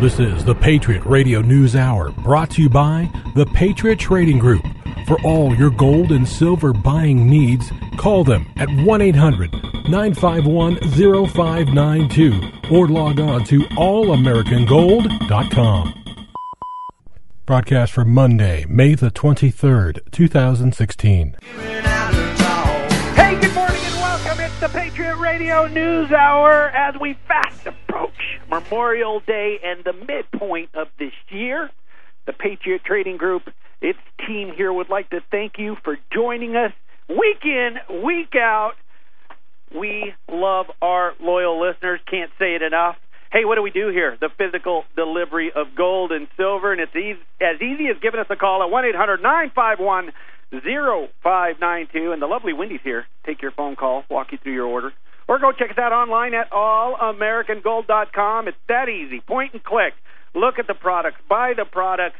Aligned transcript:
This 0.00 0.18
is 0.20 0.44
the 0.44 0.54
Patriot 0.54 1.02
Radio 1.06 1.40
News 1.40 1.74
Hour 1.74 2.10
brought 2.10 2.50
to 2.50 2.60
you 2.60 2.68
by 2.68 3.10
the 3.34 3.46
Patriot 3.46 3.98
Trading 3.98 4.38
Group. 4.38 4.62
For 5.06 5.18
all 5.22 5.54
your 5.54 5.70
gold 5.70 6.12
and 6.12 6.28
silver 6.28 6.74
buying 6.74 7.30
needs, 7.30 7.72
call 7.96 8.22
them 8.22 8.44
at 8.58 8.68
1 8.68 9.00
800 9.00 9.50
951 9.88 10.76
0592 10.90 12.40
or 12.70 12.88
log 12.88 13.20
on 13.20 13.42
to 13.44 13.60
allamericangold.com. 13.60 16.04
Broadcast 17.46 17.94
for 17.94 18.04
Monday, 18.04 18.66
May 18.68 18.94
the 18.94 19.10
23rd, 19.10 20.12
2016. 20.12 21.36
The 24.60 24.68
Patriot 24.68 25.16
Radio 25.16 25.66
News 25.66 26.10
Hour 26.12 26.70
as 26.70 26.94
we 26.98 27.14
fast 27.28 27.66
approach 27.66 28.40
Memorial 28.48 29.20
Day 29.20 29.58
and 29.62 29.84
the 29.84 29.92
midpoint 29.92 30.70
of 30.74 30.88
this 30.98 31.12
year. 31.28 31.70
The 32.24 32.32
Patriot 32.32 32.82
Trading 32.82 33.18
Group, 33.18 33.42
its 33.82 33.98
team 34.26 34.52
here 34.56 34.72
would 34.72 34.88
like 34.88 35.10
to 35.10 35.20
thank 35.30 35.58
you 35.58 35.76
for 35.84 35.98
joining 36.10 36.56
us 36.56 36.72
week 37.06 37.44
in, 37.44 38.02
week 38.02 38.34
out. 38.34 38.72
We 39.74 40.14
love 40.30 40.66
our 40.80 41.12
loyal 41.20 41.60
listeners. 41.60 42.00
Can't 42.10 42.30
say 42.38 42.54
it 42.54 42.62
enough. 42.62 42.96
Hey, 43.30 43.44
what 43.44 43.56
do 43.56 43.62
we 43.62 43.70
do 43.70 43.88
here? 43.88 44.16
The 44.18 44.30
physical 44.38 44.84
delivery 44.96 45.52
of 45.54 45.74
gold 45.76 46.12
and 46.12 46.28
silver, 46.38 46.72
and 46.72 46.80
it's 46.80 46.96
easy, 46.96 47.20
as 47.42 47.60
easy 47.60 47.88
as 47.88 47.96
giving 48.00 48.20
us 48.20 48.26
a 48.30 48.36
call 48.36 48.62
at 48.62 48.70
one 48.70 48.86
eight 48.86 48.94
hundred 48.94 49.22
nine 49.22 49.50
five 49.54 49.78
one 49.80 50.12
zero 50.50 51.08
five 51.22 51.56
nine 51.60 51.88
two. 51.92 52.12
And 52.12 52.20
the 52.22 52.26
lovely 52.26 52.52
Wendy's 52.52 52.80
here. 52.82 53.06
Take 53.24 53.42
your 53.42 53.52
phone 53.52 53.76
call, 53.76 54.04
walk 54.10 54.32
you 54.32 54.38
through 54.42 54.54
your 54.54 54.66
order, 54.66 54.92
or 55.28 55.38
go 55.38 55.52
check 55.52 55.70
us 55.70 55.78
out 55.78 55.92
online 55.92 56.34
at 56.34 56.50
allamericangold.com. 56.50 58.48
It's 58.48 58.56
that 58.68 58.88
easy. 58.88 59.20
Point 59.20 59.54
and 59.54 59.62
click. 59.62 59.94
Look 60.34 60.58
at 60.58 60.66
the 60.66 60.74
products, 60.74 61.16
buy 61.28 61.54
the 61.56 61.64
products. 61.64 62.16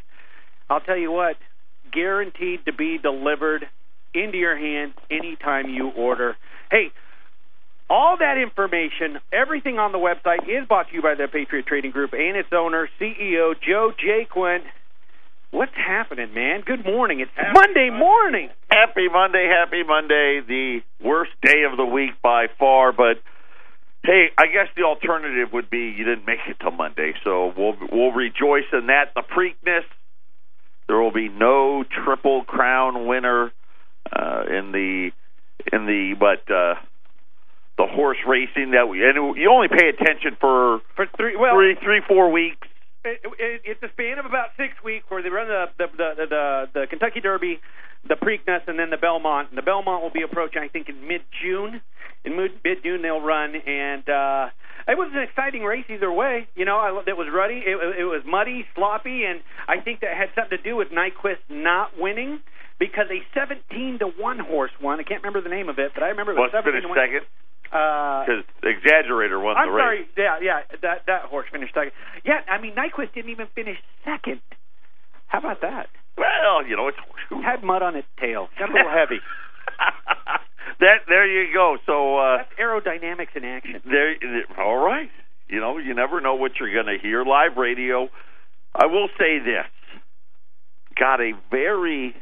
I'll 0.71 0.81
tell 0.81 0.97
you 0.97 1.13
what, 1.13 1.37
guaranteed 1.93 2.65
to 2.65 2.73
be 2.73 2.99
delivered 2.99 3.67
into 4.15 4.39
your 4.39 4.57
hand 4.57 4.95
anytime 5.11 5.69
you 5.69 5.89
order. 5.91 6.37
Hey, 6.71 6.91
all 7.89 8.17
that 8.19 8.39
information, 8.39 9.21
everything 9.33 9.79
on 9.79 9.93
the 9.93 9.99
website 9.99 10.49
is 10.49 10.67
brought 10.67 10.89
to 10.89 10.95
you 10.95 11.03
by 11.03 11.15
the 11.15 11.29
Patriot 11.31 11.67
Trading 11.67 11.91
Group 11.93 12.15
and 12.15 12.37
its 12.37 12.49
owner, 12.53 12.89
CEO 13.01 13.55
Joe 13.61 13.93
Jaquin. 13.93 14.61
What's 15.57 15.73
happening, 15.75 16.35
man? 16.35 16.61
Good 16.67 16.85
morning. 16.85 17.21
It's 17.21 17.31
Happy 17.35 17.49
Monday 17.55 17.89
morning. 17.89 18.51
Happy 18.71 19.09
Monday, 19.11 19.49
happy 19.49 19.85
Monday, 19.85 20.43
the 20.47 20.81
worst 21.03 21.31
day 21.41 21.63
of 21.63 21.79
the 21.79 21.85
week 21.87 22.11
by 22.23 22.49
far, 22.59 22.93
but 22.93 23.23
hey, 24.05 24.27
I 24.37 24.49
guess 24.49 24.69
the 24.77 24.83
alternative 24.83 25.55
would 25.55 25.71
be 25.71 25.95
you 25.97 26.05
didn't 26.05 26.27
make 26.27 26.41
it 26.47 26.59
till 26.61 26.73
Monday, 26.73 27.15
so 27.25 27.55
we'll 27.57 27.75
we'll 27.91 28.13
rejoice 28.13 28.69
in 28.71 28.89
that. 28.89 29.15
The 29.15 29.23
Preakness, 29.23 29.85
there 30.89 30.99
will 30.99 31.11
be 31.11 31.31
no 31.31 31.85
triple 32.05 32.45
crown 32.45 33.07
winner 33.07 33.51
uh 34.15 34.43
in 34.51 34.73
the 34.73 35.11
in 35.73 35.87
the 35.87 36.17
but 36.21 36.53
uh 36.53 36.75
the 37.79 37.87
horse 37.87 38.19
racing 38.29 38.73
that 38.73 38.91
we 38.91 39.03
and 39.03 39.39
you 39.39 39.51
only 39.51 39.69
pay 39.69 39.89
attention 39.89 40.37
for 40.39 40.83
For 40.97 41.07
three, 41.17 41.35
well, 41.35 41.55
three 41.55 41.77
three 41.83 42.03
four 42.07 42.31
weeks. 42.31 42.66
It, 43.07 43.21
it, 43.39 43.61
it's 43.65 43.83
a 43.83 43.89
span 43.93 44.19
of 44.19 44.27
about 44.27 44.51
six 44.57 44.75
weeks 44.85 45.07
where 45.09 45.23
they 45.23 45.29
run 45.29 45.49
the 45.49 45.67
the 45.79 45.87
the, 45.97 46.27
the, 46.27 46.69
the 46.75 46.87
Kentucky 46.89 47.21
Derby, 47.21 47.61
the 48.09 48.15
Preakness, 48.15 48.67
and 48.67 48.79
then 48.79 48.91
the 48.91 48.97
Belmont. 48.97 49.51
And 49.51 49.59
the 49.59 49.63
Belmont 49.63 50.03
will 50.03 50.11
be 50.13 50.23
approaching, 50.23 50.63
I 50.63 50.69
think, 50.69 50.89
in 50.89 51.07
mid 51.07 51.23
June. 51.43 51.81
In 52.25 52.37
mid 52.37 52.83
June 52.83 53.03
they'll 53.03 53.21
run, 53.21 53.55
and 53.55 54.09
uh, 54.09 54.49
it 54.89 54.99
was 54.99 55.11
an 55.15 55.23
exciting 55.23 55.63
race 55.63 55.87
either 55.89 56.11
way. 56.11 56.49
You 56.57 56.65
know, 56.65 56.77
I, 56.77 56.91
it 57.07 57.17
was 57.17 57.29
ruddy, 57.33 57.63
it, 57.65 57.79
it 58.01 58.05
was 58.05 58.23
muddy, 58.27 58.67
sloppy, 58.75 59.25
and 59.25 59.41
I 59.69 59.81
think 59.81 60.01
that 60.01 60.17
had 60.17 60.31
something 60.35 60.59
to 60.59 60.63
do 60.63 60.77
with 60.77 60.89
Nyquist 60.89 61.43
not 61.49 61.99
winning. 61.99 62.41
Because 62.79 63.09
a 63.09 63.25
17 63.33 64.01
to 64.01 64.13
one 64.21 64.39
horse 64.39 64.71
won. 64.83 65.01
I 65.01 65.03
can't 65.03 65.25
remember 65.25 65.41
the 65.41 65.49
name 65.49 65.71
of 65.71 65.79
it, 65.79 65.93
but 65.95 66.03
I 66.03 66.09
remember 66.13 66.33
it 66.33 66.35
was 66.37 66.51
Let's 66.53 66.61
17 66.61 66.77
finish 66.77 66.85
to 66.85 66.89
one. 66.93 66.99
second 67.01 67.25
Uh, 67.73 68.25
because 68.25 68.45
Exaggerator 68.63 69.43
won 69.43 69.57
I'm 69.57 69.69
the 69.69 69.73
race. 69.73 69.83
sorry. 69.83 70.09
Yeah, 70.17 70.39
yeah. 70.43 70.61
That 70.83 71.03
that 71.07 71.23
horse 71.27 71.47
finished 71.51 71.75
second. 71.75 71.93
Yeah, 72.25 72.41
I 72.49 72.61
mean 72.61 72.75
Nyquist 72.75 73.15
didn't 73.15 73.31
even 73.31 73.47
finish 73.55 73.77
second. 74.05 74.41
How 75.27 75.39
about 75.39 75.61
that? 75.63 75.89
Well, 76.17 76.67
you 76.67 76.77
know, 76.77 76.89
it's 76.89 76.99
Had 77.45 77.63
mud 77.63 77.83
on 77.83 77.97
its 77.97 78.09
tail. 78.21 78.49
Got 78.59 78.71
a 78.71 78.73
little 78.73 78.91
heavy. 78.91 79.21
that 80.81 81.05
there 81.09 81.27
you 81.27 81.53
go. 81.53 81.77
So 81.87 82.19
uh 82.19 82.39
That's 82.39 82.53
aerodynamics 82.61 83.35
in 83.37 83.45
action. 83.45 83.83
there 83.85 84.15
all 84.59 84.77
right. 84.79 85.11
You 85.49 85.61
know, 85.61 85.79
you 85.79 85.95
never 85.95 86.21
know 86.21 86.35
what 86.35 86.53
you're 86.59 86.73
going 86.73 86.87
to 86.87 86.99
hear 87.01 87.25
live 87.25 87.57
radio. 87.57 88.09
I 88.75 88.87
will 88.87 89.09
say 89.19 89.39
this. 89.39 89.67
Got 90.99 91.21
a 91.21 91.33
very 91.51 92.15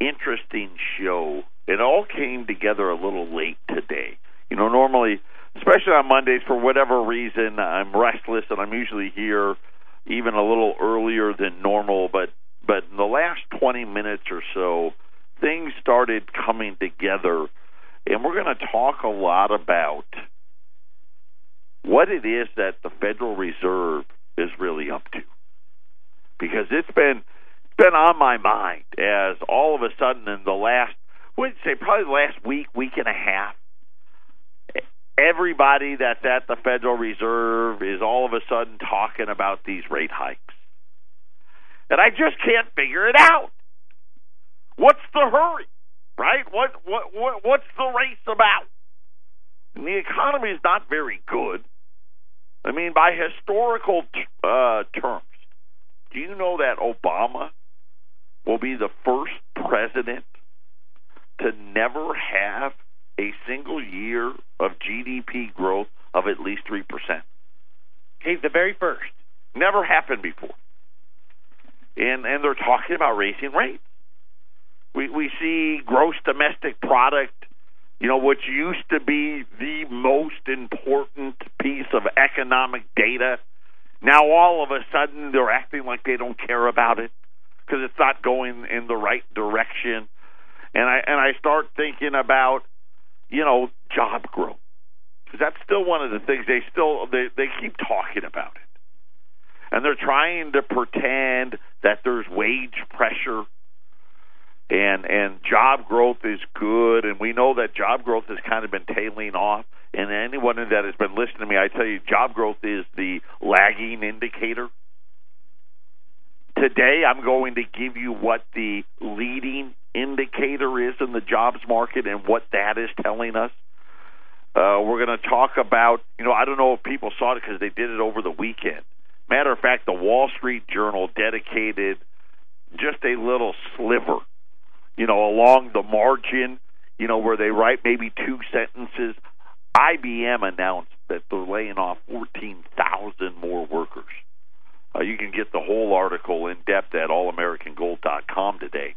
interesting 0.00 0.70
show. 0.98 1.42
It 1.66 1.80
all 1.80 2.04
came 2.06 2.46
together 2.46 2.88
a 2.88 2.94
little 2.94 3.26
late 3.34 3.58
today. 3.68 4.17
Know, 4.58 4.68
normally, 4.68 5.20
especially 5.56 5.92
on 5.92 6.08
Mondays 6.08 6.42
for 6.46 6.58
whatever 6.58 7.02
reason, 7.02 7.58
I'm 7.58 7.94
restless 7.94 8.44
and 8.50 8.60
I'm 8.60 8.72
usually 8.72 9.12
here 9.14 9.56
even 10.06 10.34
a 10.34 10.42
little 10.42 10.74
earlier 10.80 11.32
than 11.38 11.62
normal, 11.62 12.08
but 12.08 12.30
but 12.66 12.84
in 12.90 12.96
the 12.98 13.04
last 13.04 13.40
20 13.58 13.86
minutes 13.86 14.24
or 14.30 14.42
so, 14.52 14.90
things 15.40 15.72
started 15.80 16.24
coming 16.32 16.76
together 16.78 17.46
and 18.08 18.24
we're 18.24 18.34
going 18.42 18.56
to 18.56 18.66
talk 18.72 19.02
a 19.04 19.08
lot 19.08 19.50
about 19.50 20.04
what 21.84 22.08
it 22.08 22.24
is 22.24 22.48
that 22.56 22.76
the 22.82 22.90
Federal 23.00 23.36
Reserve 23.36 24.04
is 24.36 24.48
really 24.58 24.90
up 24.90 25.04
to. 25.12 25.20
Because 26.40 26.66
it's 26.70 26.90
been 26.94 27.22
been 27.76 27.94
on 27.94 28.18
my 28.18 28.38
mind 28.38 28.84
as 28.98 29.36
all 29.48 29.76
of 29.76 29.82
a 29.82 29.94
sudden 29.98 30.26
in 30.26 30.42
the 30.44 30.52
last 30.52 30.94
would 31.36 31.52
say 31.64 31.76
probably 31.78 32.04
the 32.04 32.10
last 32.10 32.44
week, 32.44 32.66
week 32.74 32.92
and 32.96 33.06
a 33.06 33.12
half, 33.12 33.54
everybody 35.18 35.96
that's 35.96 36.24
at 36.24 36.46
the 36.46 36.56
Federal 36.62 36.96
Reserve 36.96 37.82
is 37.82 38.00
all 38.02 38.26
of 38.26 38.32
a 38.32 38.40
sudden 38.48 38.78
talking 38.78 39.28
about 39.28 39.64
these 39.64 39.82
rate 39.90 40.10
hikes. 40.12 40.40
And 41.90 42.00
I 42.00 42.10
just 42.10 42.38
can't 42.44 42.68
figure 42.76 43.08
it 43.08 43.16
out. 43.18 43.50
What's 44.76 45.02
the 45.12 45.28
hurry? 45.30 45.66
Right? 46.16 46.44
What 46.50 46.72
what, 46.84 47.14
what 47.14 47.44
what's 47.44 47.66
the 47.76 47.84
race 47.84 48.22
about? 48.26 48.66
And 49.74 49.86
the 49.86 49.98
economy 49.98 50.50
is 50.50 50.60
not 50.64 50.88
very 50.88 51.20
good. 51.26 51.64
I 52.64 52.72
mean, 52.72 52.92
by 52.92 53.12
historical 53.12 54.02
t- 54.12 54.24
uh, 54.42 54.82
terms, 55.00 55.22
do 56.12 56.18
you 56.18 56.34
know 56.34 56.58
that 56.58 56.78
Obama 56.78 57.50
will 58.44 58.58
be 58.58 58.74
the 58.74 58.88
first 59.04 59.32
president 59.54 60.24
to 61.40 61.52
never 61.52 62.14
have 62.14 62.72
a 63.18 63.32
single 63.46 63.82
year 63.82 64.32
of 64.60 64.72
GDP 64.78 65.52
growth 65.54 65.88
of 66.14 66.26
at 66.26 66.40
least 66.40 66.62
3%? 66.70 66.84
He's 68.20 68.40
the 68.42 68.48
very 68.48 68.74
first. 68.78 69.10
Never 69.54 69.84
happened 69.84 70.22
before. 70.22 70.54
And 71.96 72.24
and 72.24 72.44
they're 72.44 72.54
talking 72.54 72.94
about 72.94 73.16
raising 73.16 73.52
rates. 73.52 73.82
We 74.94 75.08
we 75.08 75.30
see 75.40 75.80
gross 75.84 76.14
domestic 76.24 76.80
product, 76.80 77.34
you 78.00 78.08
know, 78.08 78.18
which 78.18 78.46
used 78.48 78.88
to 78.90 79.00
be 79.00 79.44
the 79.58 79.84
most 79.90 80.46
important 80.46 81.36
piece 81.60 81.86
of 81.92 82.02
economic 82.16 82.82
data. 82.94 83.38
Now 84.00 84.30
all 84.30 84.62
of 84.62 84.70
a 84.70 84.84
sudden 84.92 85.32
they're 85.32 85.50
acting 85.50 85.84
like 85.84 86.04
they 86.04 86.16
don't 86.16 86.38
care 86.38 86.68
about 86.68 87.00
it 87.00 87.10
because 87.66 87.80
it's 87.84 87.98
not 87.98 88.22
going 88.22 88.66
in 88.70 88.86
the 88.86 88.96
right 88.96 89.24
direction. 89.34 90.08
And 90.74 90.84
I 90.84 91.02
and 91.06 91.20
I 91.20 91.32
start 91.38 91.66
thinking 91.76 92.14
about, 92.14 92.60
you 93.28 93.44
know, 93.44 93.68
job 93.94 94.22
growth. 94.32 94.56
Because 95.24 95.40
that's 95.40 95.56
still 95.64 95.84
one 95.84 96.02
of 96.02 96.10
the 96.10 96.20
things 96.20 96.46
they 96.46 96.60
still 96.72 97.06
they 97.06 97.26
they 97.36 97.46
keep 97.60 97.76
talking 97.76 98.24
about 98.26 98.52
it. 98.56 98.68
And 99.70 99.84
they're 99.84 99.94
trying 99.94 100.52
to 100.52 100.62
pretend 100.62 101.58
that 101.82 102.00
there's 102.04 102.26
wage 102.30 102.80
pressure 102.90 103.44
and 104.70 105.04
and 105.04 105.40
job 105.48 105.86
growth 105.86 106.24
is 106.24 106.40
good. 106.58 107.04
And 107.04 107.20
we 107.20 107.32
know 107.32 107.54
that 107.54 107.74
job 107.74 108.04
growth 108.04 108.24
has 108.28 108.38
kind 108.48 108.64
of 108.64 108.70
been 108.70 108.86
tailing 108.86 109.34
off. 109.34 109.66
And 109.92 110.10
anyone 110.10 110.56
that 110.56 110.84
has 110.84 110.94
been 110.98 111.14
listening 111.14 111.40
to 111.40 111.46
me 111.46 111.56
I 111.58 111.68
tell 111.68 111.86
you 111.86 112.00
job 112.08 112.32
growth 112.32 112.58
is 112.62 112.84
the 112.96 113.20
lagging 113.40 114.02
indicator 114.02 114.68
today 116.60 117.02
I'm 117.06 117.24
going 117.24 117.54
to 117.56 117.62
give 117.62 117.96
you 117.96 118.12
what 118.12 118.44
the 118.54 118.82
leading 119.00 119.74
indicator 119.94 120.88
is 120.88 120.94
in 121.00 121.12
the 121.12 121.20
jobs 121.20 121.58
market 121.68 122.06
and 122.06 122.26
what 122.26 122.44
that 122.52 122.78
is 122.78 122.90
telling 123.02 123.36
us 123.36 123.50
uh, 124.58 124.80
we're 124.82 125.04
going 125.04 125.16
to 125.18 125.28
talk 125.28 125.52
about, 125.56 126.00
you 126.18 126.24
know, 126.24 126.32
I 126.32 126.44
don't 126.44 126.58
know 126.58 126.74
if 126.74 126.82
people 126.82 127.12
saw 127.18 127.36
it 127.36 127.42
because 127.42 127.60
they 127.60 127.68
did 127.68 127.90
it 127.90 128.00
over 128.00 128.22
the 128.22 128.30
weekend. 128.30 128.82
Matter 129.28 129.52
of 129.52 129.58
fact, 129.58 129.86
the 129.86 129.92
Wall 129.92 130.30
Street 130.36 130.64
Journal 130.66 131.08
dedicated 131.14 131.98
just 132.72 133.04
a 133.04 133.14
little 133.14 133.54
sliver, 133.76 134.18
you 134.96 135.06
know, 135.06 135.28
along 135.28 135.70
the 135.74 135.82
margin, 135.82 136.58
you 136.98 137.06
know, 137.06 137.18
where 137.18 137.36
they 137.36 137.50
write 137.50 137.80
maybe 137.84 138.10
two 138.26 138.38
sentences. 138.52 139.14
IBM 139.76 140.42
announced 140.42 140.90
that 141.08 141.22
they're 141.30 141.38
laying 141.38 141.78
off 141.78 141.98
14,000 142.10 143.36
more 143.40 143.66
workers. 143.66 144.04
Uh, 144.94 145.00
can 145.16 145.30
get 145.30 145.52
the 145.52 145.60
whole 145.60 145.94
article 145.94 146.46
in 146.46 146.56
depth 146.66 146.94
at 146.94 147.10
allamericangold.com 147.10 148.58
today. 148.58 148.94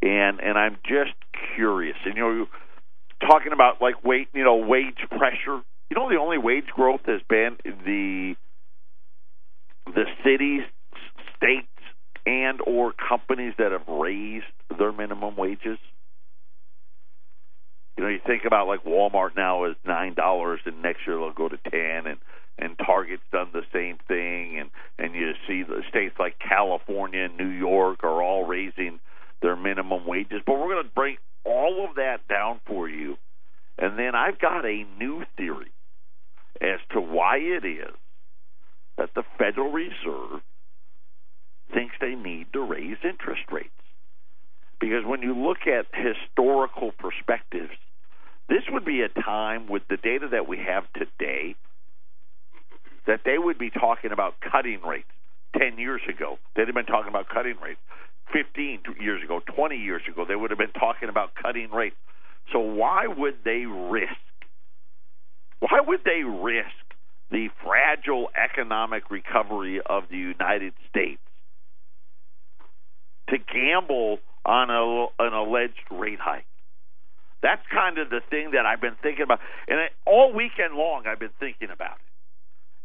And 0.00 0.40
and 0.40 0.58
I'm 0.58 0.76
just 0.84 1.14
curious. 1.54 1.96
And 2.04 2.16
you 2.16 2.22
know, 2.22 2.46
talking 3.26 3.52
about 3.52 3.80
like 3.80 4.04
wait, 4.04 4.28
you 4.32 4.44
know, 4.44 4.56
wage 4.56 4.98
pressure. 5.08 5.62
You 5.90 5.96
know, 5.96 6.08
the 6.08 6.16
only 6.16 6.38
wage 6.38 6.66
growth 6.74 7.02
has 7.06 7.20
been 7.28 7.56
the 7.64 8.34
the 9.86 10.04
cities, 10.24 10.62
states, 11.36 11.66
and 12.26 12.60
or 12.66 12.92
companies 12.92 13.54
that 13.58 13.72
have 13.72 13.86
raised 13.88 14.46
their 14.78 14.92
minimum 14.92 15.36
wages. 15.36 15.78
You 17.96 18.04
know, 18.04 18.10
you 18.10 18.20
think 18.26 18.44
about 18.46 18.68
like 18.68 18.84
Walmart 18.84 19.36
now 19.36 19.64
is 19.64 19.76
nine 19.86 20.14
dollars, 20.14 20.60
and 20.64 20.82
next 20.82 21.00
year 21.06 21.16
they'll 21.16 21.32
go 21.32 21.48
to 21.48 21.58
ten, 21.70 22.06
and 22.06 22.18
and 22.58 22.76
Target's 22.78 23.22
done 23.32 23.50
the 23.52 23.64
same 23.72 23.98
thing, 24.08 24.58
and 24.58 24.70
and 24.98 25.14
you 25.14 25.32
see 25.46 25.62
the 25.62 25.82
states 25.88 26.14
like 26.18 26.38
California 26.38 27.24
and 27.24 27.36
New 27.36 27.48
York 27.48 28.04
are 28.04 28.22
all 28.22 28.46
raising 28.46 29.00
their 29.42 29.56
minimum 29.56 30.06
wages. 30.06 30.40
But 30.46 30.54
we're 30.54 30.72
going 30.72 30.84
to 30.84 30.94
break 30.94 31.18
all 31.44 31.86
of 31.88 31.96
that 31.96 32.26
down 32.28 32.60
for 32.66 32.88
you, 32.88 33.16
and 33.78 33.98
then 33.98 34.14
I've 34.14 34.38
got 34.38 34.64
a 34.64 34.84
new 34.98 35.24
theory 35.36 35.72
as 36.60 36.78
to 36.92 37.00
why 37.00 37.38
it 37.38 37.64
is 37.64 37.94
that 38.96 39.10
the 39.14 39.24
Federal 39.38 39.72
Reserve 39.72 40.40
thinks 41.74 41.94
they 42.00 42.14
need 42.14 42.46
to 42.52 42.60
raise 42.60 42.98
interest 43.02 43.42
rates. 43.50 43.70
Because 44.82 45.04
when 45.06 45.22
you 45.22 45.32
look 45.32 45.68
at 45.68 45.86
historical 45.94 46.90
perspectives, 46.98 47.70
this 48.48 48.62
would 48.68 48.84
be 48.84 49.02
a 49.02 49.08
time 49.08 49.68
with 49.68 49.82
the 49.88 49.96
data 49.96 50.26
that 50.32 50.48
we 50.48 50.58
have 50.58 50.92
today 50.92 51.54
that 53.06 53.20
they 53.24 53.38
would 53.38 53.58
be 53.58 53.70
talking 53.70 54.10
about 54.10 54.34
cutting 54.40 54.80
rates 54.82 55.06
10 55.56 55.78
years 55.78 56.00
ago. 56.08 56.36
They'd 56.56 56.66
have 56.66 56.74
been 56.74 56.86
talking 56.86 57.10
about 57.10 57.28
cutting 57.28 57.54
rates 57.62 57.78
15 58.32 58.80
years 59.00 59.22
ago, 59.22 59.40
20 59.54 59.76
years 59.76 60.02
ago. 60.10 60.24
They 60.26 60.34
would 60.34 60.50
have 60.50 60.58
been 60.58 60.72
talking 60.72 61.08
about 61.08 61.36
cutting 61.40 61.70
rates. 61.70 61.94
So 62.52 62.58
why 62.58 63.06
would 63.06 63.36
they 63.44 63.66
risk? 63.66 64.18
Why 65.60 65.78
would 65.80 66.00
they 66.04 66.24
risk 66.24 66.74
the 67.30 67.50
fragile 67.64 68.30
economic 68.34 69.12
recovery 69.12 69.80
of 69.86 70.08
the 70.10 70.18
United 70.18 70.72
States 70.90 71.22
to 73.28 73.38
gamble 73.38 74.18
on 74.44 74.70
a, 74.70 75.06
an 75.22 75.32
alleged 75.32 75.86
rate 75.90 76.20
hike. 76.20 76.46
That's 77.42 77.62
kind 77.74 77.98
of 77.98 78.10
the 78.10 78.20
thing 78.30 78.52
that 78.52 78.66
I've 78.66 78.80
been 78.80 78.96
thinking 79.02 79.24
about, 79.24 79.40
and 79.66 79.80
it, 79.80 79.92
all 80.06 80.32
weekend 80.32 80.74
long 80.74 81.04
I've 81.06 81.18
been 81.18 81.34
thinking 81.40 81.70
about 81.74 81.98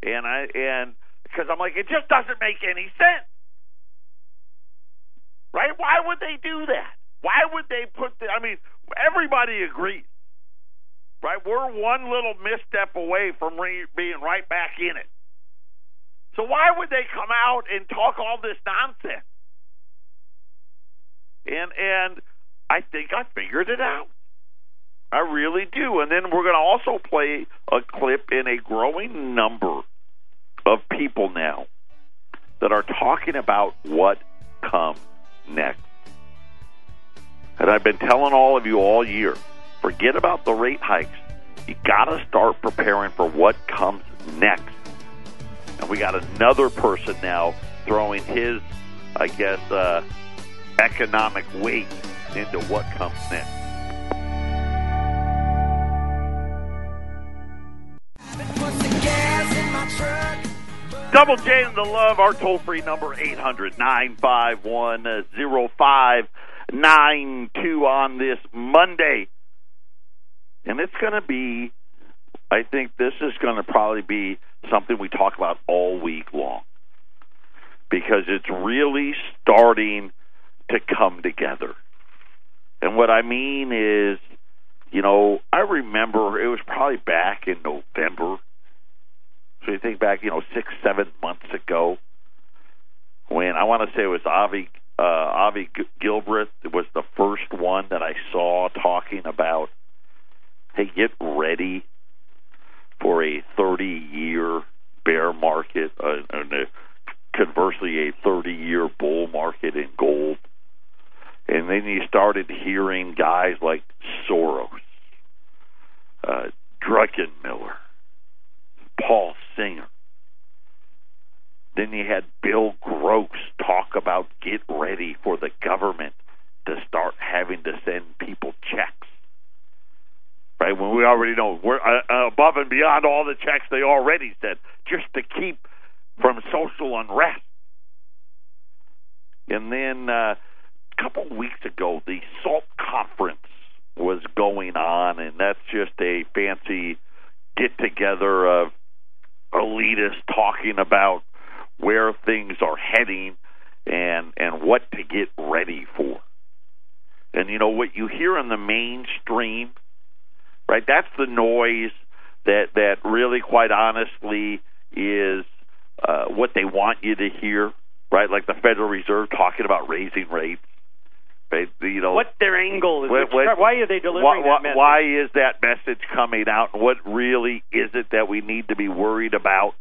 it, 0.01 0.09
and 0.09 0.25
I 0.25 0.49
and 0.53 0.93
because 1.23 1.45
I'm 1.51 1.59
like, 1.59 1.77
it 1.77 1.85
just 1.89 2.09
doesn't 2.09 2.41
make 2.41 2.65
any 2.65 2.89
sense, 2.97 3.29
right? 5.53 5.77
Why 5.77 6.01
would 6.05 6.19
they 6.19 6.41
do 6.41 6.65
that? 6.73 6.97
Why 7.21 7.45
would 7.53 7.65
they 7.69 7.85
put 7.85 8.17
the? 8.19 8.33
I 8.33 8.41
mean, 8.41 8.57
everybody 8.97 9.61
agrees, 9.61 10.09
right? 11.21 11.37
We're 11.45 11.69
one 11.77 12.09
little 12.09 12.33
misstep 12.41 12.95
away 12.97 13.33
from 13.37 13.59
re, 13.59 13.85
being 13.95 14.21
right 14.25 14.47
back 14.49 14.81
in 14.81 14.97
it. 14.97 15.09
So 16.35 16.43
why 16.43 16.73
would 16.77 16.89
they 16.89 17.05
come 17.13 17.29
out 17.29 17.65
and 17.69 17.87
talk 17.89 18.17
all 18.17 18.37
this 18.41 18.57
nonsense? 18.65 19.25
And 21.47 21.71
and 21.77 22.21
I 22.69 22.81
think 22.81 23.11
I 23.13 23.23
figured 23.33 23.69
it 23.69 23.81
out. 23.81 24.07
I 25.11 25.19
really 25.19 25.65
do. 25.71 26.01
And 26.01 26.11
then 26.11 26.23
we're 26.25 26.43
going 26.43 26.53
to 26.53 26.59
also 26.59 26.99
play 26.99 27.47
a 27.71 27.79
clip 27.81 28.29
in 28.31 28.47
a 28.47 28.57
growing 28.57 29.35
number 29.35 29.81
of 30.65 30.79
people 30.91 31.29
now 31.29 31.67
that 32.59 32.71
are 32.71 32.83
talking 32.83 33.35
about 33.35 33.75
what 33.83 34.19
comes 34.61 34.99
next. 35.47 35.81
And 37.59 37.69
I've 37.69 37.83
been 37.83 37.97
telling 37.97 38.33
all 38.33 38.57
of 38.57 38.65
you 38.65 38.79
all 38.79 39.05
year, 39.05 39.37
forget 39.81 40.15
about 40.15 40.43
the 40.43 40.53
rate 40.53 40.81
hikes. 40.81 41.17
You 41.67 41.75
got 41.85 42.05
to 42.05 42.23
start 42.27 42.61
preparing 42.61 43.11
for 43.11 43.27
what 43.27 43.55
comes 43.67 44.03
next. 44.35 44.73
And 45.79 45.89
we 45.89 45.97
got 45.97 46.15
another 46.15 46.69
person 46.69 47.15
now 47.23 47.55
throwing 47.85 48.23
his, 48.23 48.61
I 49.15 49.27
guess, 49.27 49.59
uh, 49.71 50.03
economic 50.79 51.45
weight 51.55 51.87
into 52.35 52.59
what 52.65 52.85
comes 52.91 53.17
next. 53.31 53.57
Double 61.11 61.35
J 61.37 61.63
and 61.63 61.75
the 61.75 61.81
Love, 61.81 62.19
our 62.19 62.33
toll 62.33 62.59
free 62.59 62.81
number 62.81 63.13
800 63.13 63.79
951 63.79 65.25
0592 65.33 67.85
on 67.85 68.17
this 68.17 68.37
Monday. 68.53 69.27
And 70.65 70.79
it's 70.79 70.93
going 70.99 71.13
to 71.13 71.21
be, 71.21 71.71
I 72.51 72.63
think 72.63 72.91
this 72.97 73.13
is 73.21 73.31
going 73.41 73.55
to 73.55 73.63
probably 73.63 74.01
be 74.01 74.37
something 74.69 74.97
we 74.99 75.09
talk 75.09 75.37
about 75.37 75.59
all 75.65 75.99
week 75.99 76.33
long 76.33 76.61
because 77.89 78.25
it's 78.27 78.49
really 78.49 79.13
starting 79.41 80.11
to 80.69 80.79
come 80.79 81.21
together. 81.21 81.75
And 82.81 82.95
what 82.95 83.09
I 83.09 83.21
mean 83.21 83.71
is, 83.71 84.19
you 84.91 85.01
know, 85.01 85.39
I 85.51 85.59
remember 85.59 86.39
it 86.39 86.47
was 86.47 86.59
probably 86.65 86.97
back 86.97 87.43
in 87.47 87.55
November. 87.63 88.37
So 89.65 89.71
you 89.71 89.79
think 89.79 89.99
back, 89.99 90.23
you 90.23 90.29
know, 90.29 90.41
six, 90.53 90.67
seven 90.83 91.07
months 91.21 91.45
ago, 91.53 91.97
when 93.29 93.53
I 93.55 93.63
want 93.65 93.89
to 93.89 93.97
say 93.97 94.03
it 94.03 94.07
was 94.07 94.21
Avi 94.25 94.69
uh, 94.99 95.03
Avi 95.03 95.69
Gilburt 96.01 96.47
was 96.73 96.85
the 96.93 97.03
first 97.15 97.51
one 97.51 97.85
that 97.89 98.01
I 98.01 98.13
saw 98.31 98.69
talking 98.69 99.23
about, 99.25 99.69
hey, 100.75 100.89
get 100.95 101.11
ready 101.19 101.85
for 102.99 103.23
a 103.23 103.43
30-year 103.57 104.63
bear 105.05 105.33
market, 105.33 105.91
uh, 106.03 106.17
and 106.31 106.51
a, 106.51 106.63
conversely, 107.35 108.09
a 108.09 108.27
30-year 108.27 108.89
bull 108.99 109.27
market 109.27 109.75
in 109.75 109.89
gold. 109.97 110.37
And 111.47 111.69
then 111.69 111.85
you 111.85 112.01
started 112.07 112.49
hearing 112.49 113.15
guys 113.17 113.55
like 113.61 113.83
Soros, 114.29 114.67
uh, 116.27 116.47
Druckenmiller, 116.83 117.75
Paul 118.99 119.33
Singer. 119.55 119.87
Then 121.75 121.91
you 121.93 122.05
had 122.05 122.25
Bill 122.41 122.73
Gross 122.81 123.29
talk 123.59 123.95
about 123.95 124.27
get 124.41 124.61
ready 124.67 125.15
for 125.23 125.37
the 125.37 125.49
government 125.63 126.13
to 126.65 126.75
start 126.87 127.13
having 127.19 127.63
to 127.63 127.73
send 127.85 128.03
people 128.19 128.53
checks. 128.69 129.07
Right 130.59 130.77
when 130.77 130.95
we 130.95 131.05
already 131.05 131.35
know 131.35 131.59
we're 131.63 131.79
uh, 131.79 132.01
uh 132.09 132.27
above 132.27 132.57
and 132.57 132.67
beyond 132.67 133.05
all 133.05 133.23
the 133.23 133.35
checks 133.35 133.65
they 133.69 133.83
already 133.83 134.35
sent, 134.41 134.57
just 134.89 135.05
to 135.13 135.21
keep 135.21 135.59
from 136.19 136.41
social 136.51 136.99
unrest. 136.99 137.41
And 139.49 139.71
then 139.71 140.09
uh, 140.09 140.35
couple 141.01 141.23
of 141.29 141.37
weeks 141.37 141.59
ago, 141.65 142.01
the 142.05 142.19
SALT 142.43 142.63
conference 142.79 143.39
was 143.95 144.21
going 144.35 144.75
on, 144.75 145.19
and 145.19 145.39
that's 145.39 145.59
just 145.71 145.91
a 145.99 146.23
fancy 146.33 146.97
get 147.55 147.71
together 147.79 148.45
of 148.45 148.69
elitists 149.53 150.21
talking 150.27 150.75
about 150.79 151.21
where 151.79 152.13
things 152.25 152.53
are 152.61 152.77
heading 152.77 153.35
and 153.85 154.33
and 154.37 154.61
what 154.61 154.81
to 154.91 155.03
get 155.03 155.29
ready 155.37 155.85
for. 155.95 156.19
And 157.33 157.49
you 157.49 157.59
know 157.59 157.69
what 157.69 157.95
you 157.95 158.07
hear 158.07 158.37
in 158.37 158.49
the 158.49 158.57
mainstream, 158.57 159.71
right? 160.69 160.83
That's 160.85 161.07
the 161.17 161.27
noise 161.27 161.91
that 162.45 162.67
that 162.75 162.97
really, 163.03 163.39
quite 163.41 163.71
honestly, 163.71 164.61
is 164.95 165.45
uh, 166.07 166.25
what 166.29 166.51
they 166.53 166.65
want 166.65 166.99
you 167.01 167.15
to 167.15 167.29
hear, 167.41 167.71
right? 168.11 168.29
Like 168.29 168.45
the 168.45 168.53
Federal 168.53 168.89
Reserve 168.89 169.29
talking 169.29 169.65
about 169.65 169.89
raising 169.89 170.27
rates 170.31 170.61
they, 171.49 171.65
you 171.81 172.01
know, 172.01 172.13
what 172.13 172.33
their 172.39 172.59
angle 172.59 173.05
is? 173.05 173.11
What, 173.11 173.33
what, 173.33 173.57
why 173.57 173.73
are 173.75 173.87
they 173.87 173.99
delivering 173.99 174.23
why, 174.23 174.43
that 174.43 174.63
message? 174.63 174.77
Why 174.77 174.99
is 174.99 175.29
that 175.33 175.61
message 175.61 176.01
coming 176.13 176.45
out? 176.49 176.69
And 176.73 176.81
what 176.81 176.97
really 177.05 177.63
is 177.71 177.89
it 177.93 178.07
that 178.11 178.27
we 178.27 178.41
need 178.41 178.67
to 178.69 178.75
be 178.75 178.89
worried 178.89 179.33
about? 179.33 179.73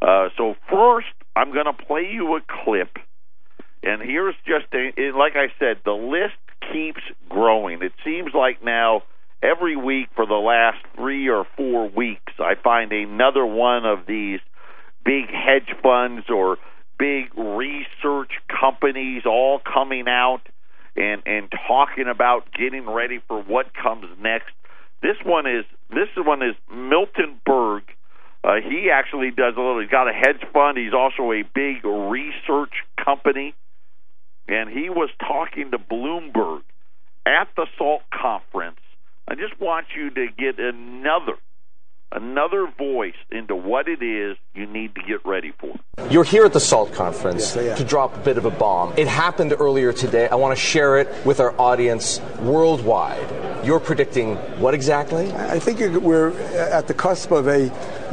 Uh, 0.00 0.28
so 0.36 0.54
first, 0.70 1.12
I'm 1.34 1.52
going 1.52 1.66
to 1.66 1.72
play 1.72 2.08
you 2.12 2.36
a 2.36 2.40
clip, 2.64 2.96
and 3.82 4.02
here's 4.02 4.34
just 4.46 4.66
a, 4.74 5.16
like 5.16 5.34
I 5.36 5.52
said, 5.58 5.78
the 5.84 5.92
list 5.92 6.36
keeps 6.72 7.02
growing. 7.28 7.82
It 7.82 7.92
seems 8.04 8.30
like 8.34 8.64
now 8.64 9.02
every 9.42 9.76
week 9.76 10.08
for 10.14 10.26
the 10.26 10.34
last 10.34 10.78
three 10.94 11.28
or 11.28 11.46
four 11.56 11.88
weeks, 11.88 12.32
I 12.38 12.54
find 12.62 12.92
another 12.92 13.44
one 13.44 13.84
of 13.84 14.06
these 14.06 14.40
big 15.04 15.26
hedge 15.30 15.74
funds 15.82 16.26
or 16.28 16.56
big 16.98 17.36
research 17.36 18.32
companies 18.48 19.22
all 19.26 19.60
coming 19.60 20.06
out 20.08 20.40
and 20.96 21.22
and 21.26 21.52
talking 21.68 22.06
about 22.08 22.46
getting 22.52 22.88
ready 22.88 23.20
for 23.28 23.42
what 23.42 23.74
comes 23.74 24.06
next. 24.20 24.52
This 25.02 25.16
one 25.24 25.46
is 25.46 25.64
this 25.90 26.08
one 26.16 26.42
is 26.42 26.54
Milton 26.72 27.40
Berg 27.44 27.84
Uh, 28.44 28.56
he 28.62 28.90
actually 28.92 29.30
does 29.30 29.54
a 29.56 29.60
little. 29.60 29.80
He's 29.80 29.90
got 29.90 30.08
a 30.08 30.12
hedge 30.12 30.42
fund. 30.52 30.78
He's 30.78 30.94
also 30.94 31.32
a 31.32 31.42
big 31.42 31.84
research 31.84 32.72
company, 33.04 33.54
and 34.46 34.70
he 34.70 34.88
was 34.88 35.10
talking 35.18 35.72
to 35.72 35.78
Bloomberg 35.78 36.62
at 37.26 37.48
the 37.56 37.66
SALT 37.76 38.02
conference. 38.12 38.78
I 39.26 39.34
just 39.34 39.60
want 39.60 39.86
you 39.96 40.10
to 40.10 40.28
get 40.38 40.60
another 40.60 41.34
another 42.12 42.66
voice 42.78 43.14
into 43.30 43.54
what 43.54 43.88
it 43.88 44.02
is 44.02 44.36
you 44.54 44.66
need 44.66 44.94
to 44.94 45.02
get 45.02 45.24
ready 45.26 45.52
for. 45.58 45.74
You're 46.10 46.24
here 46.24 46.44
at 46.44 46.52
the 46.52 46.60
SALT 46.60 46.92
conference 46.92 47.54
Yes, 47.54 47.56
I 47.56 47.70
am. 47.72 47.76
to 47.78 47.84
drop 47.84 48.16
a 48.16 48.20
bit 48.20 48.38
of 48.38 48.44
a 48.44 48.50
bomb. 48.50 48.94
It 48.96 49.08
happened 49.08 49.54
earlier 49.58 49.92
today. 49.92 50.28
I 50.28 50.36
want 50.36 50.56
to 50.56 50.60
share 50.60 50.98
it 50.98 51.08
with 51.26 51.40
our 51.40 51.58
audience 51.60 52.20
worldwide. 52.40 53.64
You're 53.66 53.80
predicting 53.80 54.36
what 54.60 54.74
exactly? 54.74 55.32
I 55.32 55.58
think 55.58 55.80
we're 56.02 56.30
at 56.54 56.86
the 56.86 56.94
cusp 56.94 57.30
of 57.32 57.48
a 57.48 57.68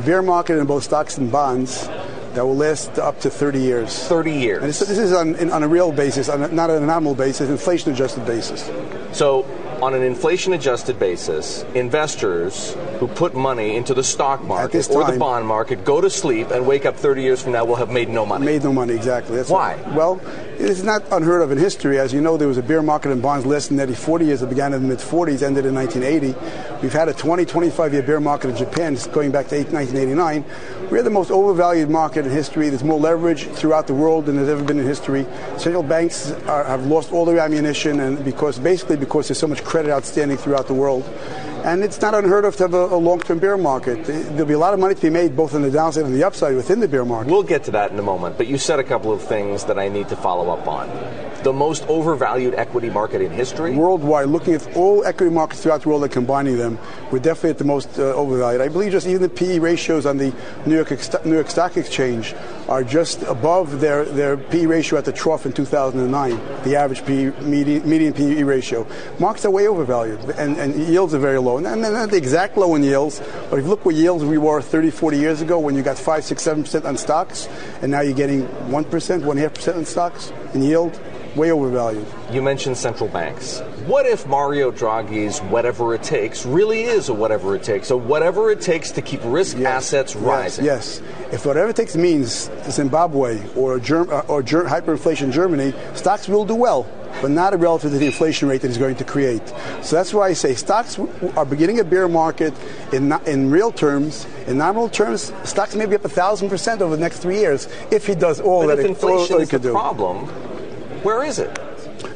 bear 0.05 0.21
market 0.21 0.57
in 0.57 0.65
both 0.65 0.83
stocks 0.83 1.17
and 1.17 1.31
bonds 1.31 1.87
that 2.33 2.43
will 2.43 2.55
last 2.57 2.97
up 2.97 3.19
to 3.21 3.29
30 3.29 3.59
years. 3.59 3.95
30 4.07 4.31
years. 4.31 4.57
And 4.63 4.69
this, 4.69 4.79
this 4.79 4.97
is 4.97 5.13
on, 5.13 5.35
in- 5.35 5.51
on 5.51 5.61
a 5.61 5.67
real 5.67 5.91
basis, 5.91 6.29
on 6.29 6.41
a, 6.41 6.47
not 6.47 6.71
on 6.71 6.81
a 6.81 6.85
nominal 6.85 7.13
basis, 7.13 7.47
inflation 7.49 7.91
adjusted 7.93 8.25
basis. 8.25 8.71
So, 9.15 9.43
on 9.83 9.93
an 9.93 10.01
inflation 10.01 10.53
adjusted 10.53 10.97
basis, 10.97 11.63
investors 11.75 12.73
who 12.99 13.07
put 13.07 13.35
money 13.35 13.75
into 13.75 13.93
the 13.93 14.03
stock 14.03 14.41
market 14.45 14.71
this 14.71 14.87
or 14.87 15.03
the 15.11 15.19
bond 15.19 15.45
market 15.45 15.83
go 15.83 15.99
to 15.99 16.09
sleep 16.09 16.51
and 16.51 16.65
wake 16.65 16.85
up 16.85 16.95
30 16.95 17.21
years 17.21 17.43
from 17.43 17.51
now 17.51 17.65
will 17.65 17.75
have 17.75 17.89
made 17.89 18.07
no 18.07 18.25
money. 18.25 18.45
Made 18.45 18.63
no 18.63 18.71
money, 18.71 18.93
exactly. 18.93 19.35
That's 19.35 19.49
Why? 19.49 19.75
Well, 19.93 20.21
it's 20.57 20.83
not 20.83 21.03
unheard 21.11 21.41
of 21.41 21.51
in 21.51 21.57
history. 21.57 21.99
As 21.99 22.13
you 22.13 22.21
know, 22.21 22.37
there 22.37 22.47
was 22.47 22.57
a 22.57 22.63
bear 22.63 22.81
market 22.81 23.11
in 23.11 23.19
bonds 23.19 23.45
less 23.45 23.67
than 23.67 23.75
nearly 23.75 23.93
40 23.93 24.25
years. 24.25 24.41
It 24.41 24.47
began 24.47 24.73
in 24.73 24.83
the 24.83 24.87
mid 24.87 24.99
40s, 24.99 25.43
ended 25.43 25.65
in 25.65 25.75
1980. 25.75 26.81
We've 26.81 26.93
had 26.93 27.09
a 27.09 27.13
20, 27.13 27.43
25 27.43 27.93
year 27.93 28.03
bear 28.03 28.21
market 28.21 28.51
in 28.51 28.55
Japan 28.55 28.97
going 29.11 29.31
back 29.31 29.47
to 29.49 29.55
8, 29.55 29.73
1989. 29.73 30.45
We're 30.89 31.03
the 31.03 31.09
most 31.09 31.31
overvalued 31.31 31.89
market 31.89 32.25
in 32.25 32.31
history. 32.31 32.69
There's 32.69 32.83
more 32.83 32.99
leverage 32.99 33.47
throughout 33.47 33.87
the 33.87 33.93
world 33.93 34.27
than 34.27 34.37
there's 34.37 34.47
ever 34.47 34.63
been 34.63 34.79
in 34.79 34.85
history. 34.85 35.25
Central 35.57 35.83
banks 35.83 36.31
are, 36.47 36.63
have 36.63 36.85
lost 36.85 37.11
all 37.11 37.25
their 37.25 37.39
ammunition, 37.39 37.99
and 37.99 38.23
because 38.23 38.59
basically 38.59 38.95
because 38.95 39.27
there's 39.27 39.39
so 39.39 39.47
much 39.47 39.63
credit 39.73 39.91
outstanding 39.91 40.37
throughout 40.37 40.67
the 40.67 40.73
world. 40.73 41.03
And 41.65 41.83
it's 41.83 41.99
not 41.99 42.13
unheard 42.13 42.45
of 42.45 42.55
to 42.57 42.63
have 42.65 42.75
a, 42.75 42.85
a 42.93 43.01
long-term 43.09 43.39
bear 43.39 43.57
market. 43.57 44.05
There'll 44.05 44.45
be 44.45 44.53
a 44.53 44.59
lot 44.59 44.75
of 44.75 44.79
money 44.79 44.93
to 44.93 45.01
be 45.01 45.09
made 45.09 45.35
both 45.35 45.55
on 45.55 45.63
the 45.63 45.71
downside 45.71 46.05
and 46.05 46.13
the 46.13 46.23
upside 46.23 46.55
within 46.55 46.79
the 46.79 46.87
bear 46.87 47.03
market. 47.03 47.31
We'll 47.31 47.41
get 47.41 47.63
to 47.63 47.71
that 47.71 47.89
in 47.89 47.97
a 47.97 48.03
moment, 48.03 48.37
but 48.37 48.45
you 48.45 48.59
said 48.59 48.77
a 48.77 48.83
couple 48.83 49.11
of 49.11 49.23
things 49.23 49.65
that 49.65 49.79
I 49.79 49.89
need 49.89 50.09
to 50.09 50.15
follow 50.15 50.51
up 50.51 50.67
on. 50.67 50.89
The 51.43 51.53
most 51.53 51.83
overvalued 51.89 52.55
equity 52.55 52.89
market 52.89 53.21
in 53.21 53.31
history? 53.31 53.75
worldwide, 53.75 54.27
looking 54.27 54.53
at 54.53 54.75
all 54.75 55.03
equity 55.05 55.31
markets 55.31 55.61
throughout 55.61 55.81
the 55.81 55.89
world 55.89 56.03
and 56.03 56.11
combining 56.11 56.57
them, 56.57 56.79
we're 57.11 57.19
definitely 57.19 57.51
at 57.51 57.57
the 57.57 57.65
most 57.65 57.99
uh, 57.99 58.13
overvalued. 58.13 58.61
I 58.61 58.69
believe 58.69 58.91
just 58.91 59.07
even 59.07 59.21
the 59.21 59.29
PE 59.29 59.59
ratios 59.59 60.05
on 60.05 60.17
the 60.17 60.33
New 60.65 60.75
York 60.75 60.91
New 61.25 61.33
York 61.33 61.49
Stock 61.49 61.75
Exchange 61.75 62.33
are 62.69 62.83
just 62.83 63.21
above 63.23 63.81
their, 63.81 64.05
their 64.05 64.37
PE 64.37 64.65
ratio 64.65 64.97
at 64.97 65.05
the 65.05 65.11
trough 65.11 65.45
in 65.45 65.51
2009, 65.51 66.63
the 66.63 66.75
average 66.75 67.05
PE 67.05 67.31
median, 67.41 67.87
median 67.87 68.13
PE 68.13 68.43
ratio. 68.43 68.87
Markets 69.19 69.45
are 69.45 69.51
way 69.51 69.67
overvalued, 69.67 70.19
and, 70.37 70.57
and 70.57 70.75
yields 70.87 71.13
are 71.13 71.19
very 71.19 71.39
low. 71.39 71.57
And, 71.57 71.81
not 71.81 72.09
the 72.09 72.17
exact 72.17 72.57
low 72.57 72.75
in 72.75 72.83
yields, 72.83 73.21
but 73.49 73.59
if 73.59 73.65
you 73.65 73.69
look 73.69 73.85
where 73.85 73.95
yields 73.95 74.23
we 74.23 74.37
were 74.37 74.61
30, 74.61 74.91
40 74.91 75.17
years 75.17 75.41
ago 75.41 75.59
when 75.59 75.75
you 75.75 75.83
got 75.83 75.97
5, 75.97 76.23
6, 76.23 76.41
7% 76.43 76.85
on 76.85 76.97
stocks, 76.97 77.47
and 77.81 77.91
now 77.91 78.01
you're 78.01 78.15
getting 78.15 78.47
1%, 78.47 78.85
1.5% 78.85 79.75
on 79.75 79.85
stocks 79.85 80.31
in 80.53 80.61
yield, 80.61 80.99
way 81.35 81.51
overvalued. 81.51 82.05
You 82.31 82.41
mentioned 82.41 82.77
central 82.77 83.09
banks. 83.09 83.59
What 83.87 84.05
if 84.05 84.27
Mario 84.27 84.71
Draghi's 84.71 85.39
whatever 85.39 85.93
it 85.95 86.03
takes 86.03 86.45
really 86.45 86.83
is 86.83 87.09
a 87.09 87.13
whatever 87.13 87.55
it 87.55 87.63
takes? 87.63 87.87
So 87.87 87.97
whatever 87.97 88.51
it 88.51 88.61
takes 88.61 88.91
to 88.91 89.01
keep 89.01 89.19
risk 89.23 89.57
assets 89.59 90.15
rising. 90.15 90.65
Yes, 90.65 91.01
yes. 91.01 91.33
If 91.33 91.45
whatever 91.45 91.69
it 91.69 91.75
takes 91.75 91.95
means 91.95 92.49
Zimbabwe 92.69 93.41
or 93.55 93.79
Germ- 93.79 94.09
uh, 94.09 94.21
or 94.27 94.41
hyperinflation 94.43 95.31
Germany, 95.31 95.73
stocks 95.95 96.27
will 96.27 96.45
do 96.45 96.55
well, 96.55 96.85
but 97.21 97.31
not 97.31 97.59
relative 97.59 97.91
to 97.91 97.97
the 97.97 98.05
inflation 98.05 98.47
rate 98.47 98.61
that 98.61 98.77
going 98.79 98.95
to 98.95 99.03
create. 99.03 99.45
So 99.81 99.95
that's 99.95 100.13
why 100.13 100.27
I 100.29 100.33
say 100.33 100.53
stocks 100.55 100.97
are 101.35 101.45
beginning 101.45 101.79
a 101.79 101.83
bear 101.83 102.07
market 102.07 102.53
in 102.91 103.09
no- 103.09 103.21
in 103.25 103.49
real 103.51 103.71
terms. 103.71 104.25
In 104.47 104.57
nominal 104.57 104.89
terms, 104.89 105.33
stocks 105.43 105.75
may 105.75 105.85
be 105.85 105.95
up 105.95 106.05
a 106.05 106.09
thousand 106.09 106.49
percent 106.49 106.81
over 106.81 106.95
the 106.95 107.01
next 107.01 107.19
three 107.19 107.37
years 107.39 107.67
if 107.91 108.07
he 108.07 108.15
does 108.15 108.39
all 108.39 108.65
But 108.67 108.75
that 108.77 108.85
if 108.85 108.85
it, 108.85 109.03
all 109.03 109.11
inflation 109.11 109.41
is 109.41 109.49
he 109.51 109.57
the 109.57 109.63
do. 109.69 109.71
problem, 109.71 110.29
where 111.03 111.23
is 111.23 111.39
it? 111.39 111.59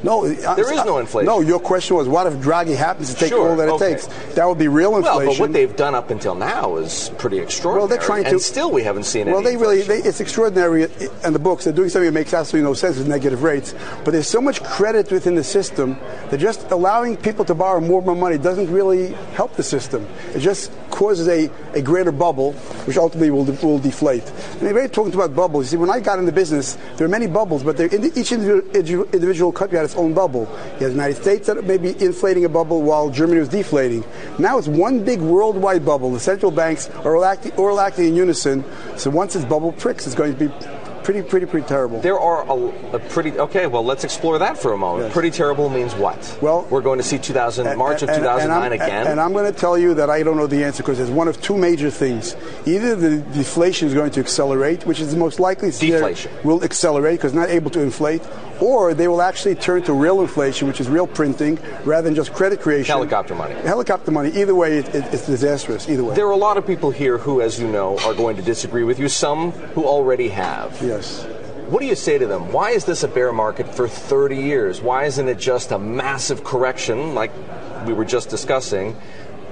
No, 0.04 0.28
There 0.28 0.72
is 0.74 0.86
no 0.86 0.98
inflation. 1.00 1.26
No, 1.26 1.40
your 1.42 1.60
question 1.60 1.96
was, 1.96 2.08
what 2.08 2.28
if 2.28 2.34
Draghi 2.36 2.76
happens 2.76 3.14
to 3.14 3.20
take 3.20 3.30
Sure, 3.30 3.50
all 3.50 3.56
that 3.56 3.68
it 3.68 3.72
okay. 3.72 3.94
takes? 3.94 4.08
That 4.36 4.46
would 4.48 4.58
be 4.58 4.68
real 4.68 4.96
inflation. 4.98 5.18
Well, 5.28 5.28
but 5.36 5.40
what 5.40 5.54
they've 5.54 5.76
done 5.76 5.96
up 5.96 6.10
until 6.10 6.36
now 6.36 6.78
is 6.78 7.10
pretty 7.18 7.40
extraordinary. 7.40 7.80
Well, 7.82 7.88
they're 7.88 8.06
trying 8.06 8.24
to- 8.26 8.30
and 8.32 8.42
still 8.42 8.72
we 8.72 8.84
haven't 8.84 9.04
seen 9.06 9.28
it. 9.28 9.32
Well, 9.32 9.42
they 9.42 9.58
really, 9.58 9.82
they, 9.82 9.98
it's 10.00 10.20
extraordinary 10.20 10.84
in 11.24 11.34
the 11.34 11.40
books. 11.40 11.64
They're 11.64 11.74
doing 11.74 11.90
something 11.90 12.06
that 12.08 12.14
makes 12.14 12.34
absolutely 12.34 12.70
no 12.70 12.74
sense 12.74 12.98
with 12.98 13.08
negative 13.08 13.44
rates. 13.44 13.74
But 14.04 14.12
there's 14.12 14.28
so 14.30 14.42
much 14.42 14.64
credit 14.64 15.12
within 15.12 15.36
the 15.36 15.44
system 15.44 15.98
that 16.30 16.38
just 16.40 16.70
allowing 16.72 17.18
people 17.18 17.46
to 17.46 17.56
borrow 17.56 17.80
more 17.80 18.00
and 18.00 18.06
more 18.06 18.16
money 18.16 18.38
doesn't 18.38 18.72
really 18.72 19.14
help 19.34 19.56
the 19.56 19.64
system. 19.64 20.08
It 20.34 20.40
just 20.40 20.72
causes 20.92 21.28
a, 21.28 21.50
a 21.74 21.82
greater 21.82 22.12
bubble, 22.12 22.54
which 22.86 22.98
ultimately 22.98 23.30
will, 23.32 23.46
de- 23.46 23.66
will 23.66 23.80
deflate. 23.80 24.24
And 24.54 24.62
they're 24.62 24.74
very 24.74 24.90
talking 24.90 25.14
about 25.14 25.36
bubbles. 25.36 25.66
You 25.66 25.70
see, 25.72 25.82
when 25.82 25.90
I 25.90 26.00
got 26.00 26.20
into 26.20 26.32
business, 26.32 26.78
there 26.98 27.06
are 27.06 27.10
many 27.10 27.28
bubbles, 27.28 27.64
but 27.64 27.80
each 27.80 28.32
individual, 28.32 29.04
individual 29.14 29.52
country 29.52 29.78
had 29.78 29.87
its 29.88 29.96
own 29.96 30.14
bubble. 30.14 30.42
You 30.42 30.48
had 30.48 30.80
the 30.80 30.90
United 30.92 31.22
States 31.22 31.48
that 31.48 31.64
may 31.64 31.78
be 31.78 31.90
inflating 32.04 32.46
a 32.46 32.50
bubble 32.50 32.82
while 32.84 33.10
Germany 33.10 33.40
was 33.40 33.50
deflating. 33.50 34.04
Now 34.38 34.58
it's 34.58 34.68
one 34.68 35.04
big 35.04 35.20
worldwide 35.20 35.86
bubble. 35.86 36.12
The 36.12 36.20
central 36.20 36.52
banks 36.52 36.90
are 37.06 37.16
all 37.16 37.26
acting, 37.26 37.54
all 37.54 37.80
acting 37.80 38.10
in 38.10 38.16
unison. 38.16 38.64
So 38.98 39.10
once 39.10 39.34
this 39.34 39.46
bubble 39.46 39.72
pricks, 39.72 40.06
it's 40.06 40.16
going 40.16 40.36
to 40.36 40.48
be 40.48 40.54
pretty, 41.08 41.22
pretty, 41.22 41.46
pretty 41.46 41.66
terrible. 41.66 42.02
There 42.02 42.20
are 42.20 42.44
a, 42.50 42.96
a 42.98 43.00
pretty 43.00 43.32
okay. 43.40 43.66
Well, 43.66 43.86
let's 43.86 44.04
explore 44.04 44.38
that 44.40 44.58
for 44.58 44.74
a 44.74 44.78
moment. 44.78 45.06
Yes. 45.06 45.14
Pretty 45.14 45.32
terrible 45.32 45.70
means 45.70 45.96
what? 45.96 46.38
Well- 46.42 46.68
we're 46.70 46.82
going 46.82 46.98
to 47.00 47.04
see 47.04 47.18
2000 47.18 47.78
March 47.78 48.02
of 48.02 48.10
And- 48.10 48.18
and- 48.18 48.26
2009 48.26 48.64
and 48.66 48.74
again. 48.74 49.08
And 49.08 49.22
I'm 49.22 49.32
going 49.32 49.52
to 49.52 49.58
tell 49.58 49.78
you 49.78 49.94
that 49.94 50.10
I 50.10 50.22
don't 50.22 50.36
know 50.36 50.48
the 50.48 50.66
answer 50.66 50.84
because 50.84 50.98
there's 50.98 51.10
one 51.10 51.30
of 51.30 51.42
two 51.42 51.56
major 51.58 51.90
things. 51.90 52.36
Either 52.66 52.94
the 52.96 53.20
deflation 53.34 53.88
is 53.88 53.94
going 53.94 54.12
to 54.12 54.20
accelerate, 54.20 54.86
which 54.86 55.00
is 55.00 55.12
the 55.12 55.18
most 55.18 55.40
likely 55.40 55.72
scenario, 55.72 56.00
Deflation. 56.10 56.32
will 56.44 56.62
accelerate 56.64 57.20
because 57.20 57.34
not 57.34 57.50
able 57.50 57.72
to 57.72 57.80
inflate, 57.80 58.22
or 58.60 58.94
they 58.94 59.08
will 59.08 59.22
actually 59.22 59.56
turn 59.56 59.84
to 59.84 59.94
real 59.94 60.20
inflation, 60.20 60.68
which 60.68 60.82
is 60.82 60.90
real 60.90 61.08
printing, 61.08 61.58
rather 61.86 62.04
than 62.06 62.16
just 62.16 62.34
credit 62.34 62.60
creation. 62.60 62.92
Helicopter 62.92 63.34
money. 63.36 63.56
Helicopter 63.56 64.12
money. 64.12 64.30
Either 64.42 64.56
way, 64.56 64.80
it, 64.80 64.88
it, 64.94 65.06
it's 65.14 65.26
disastrous. 65.26 65.88
Either 65.88 66.04
way. 66.04 66.16
there 66.16 66.28
are 66.28 66.32
a 66.42 66.44
lot 66.50 66.58
of 66.58 66.66
people 66.68 66.92
here 66.92 67.18
who, 67.18 67.40
as 67.42 67.60
you 67.60 67.68
know, 67.68 67.98
are 68.00 68.14
going 68.14 68.36
to 68.36 68.42
disagree 68.42 68.84
with 68.84 69.00
you. 69.00 69.08
Some 69.08 69.52
who 69.74 69.86
already 69.86 70.28
have. 70.30 70.78
yes. 70.82 70.97
What 71.06 71.82
do 71.82 71.86
you 71.86 71.96
say 71.96 72.18
to 72.18 72.28
them? 72.28 72.52
Why 72.52 72.72
is 72.72 72.86
this 72.86 73.04
a 73.04 73.08
bear 73.08 73.34
market 73.34 73.74
for 73.76 73.88
30 73.88 74.38
years? 74.38 74.82
Why 74.82 75.06
isn't 75.06 75.28
it 75.28 75.38
just 75.38 75.72
a 75.72 75.80
massive 75.80 76.44
correction 76.44 77.14
like 77.14 77.32
we 77.86 77.94
were 77.94 78.06
just 78.06 78.30
discussing? 78.30 78.96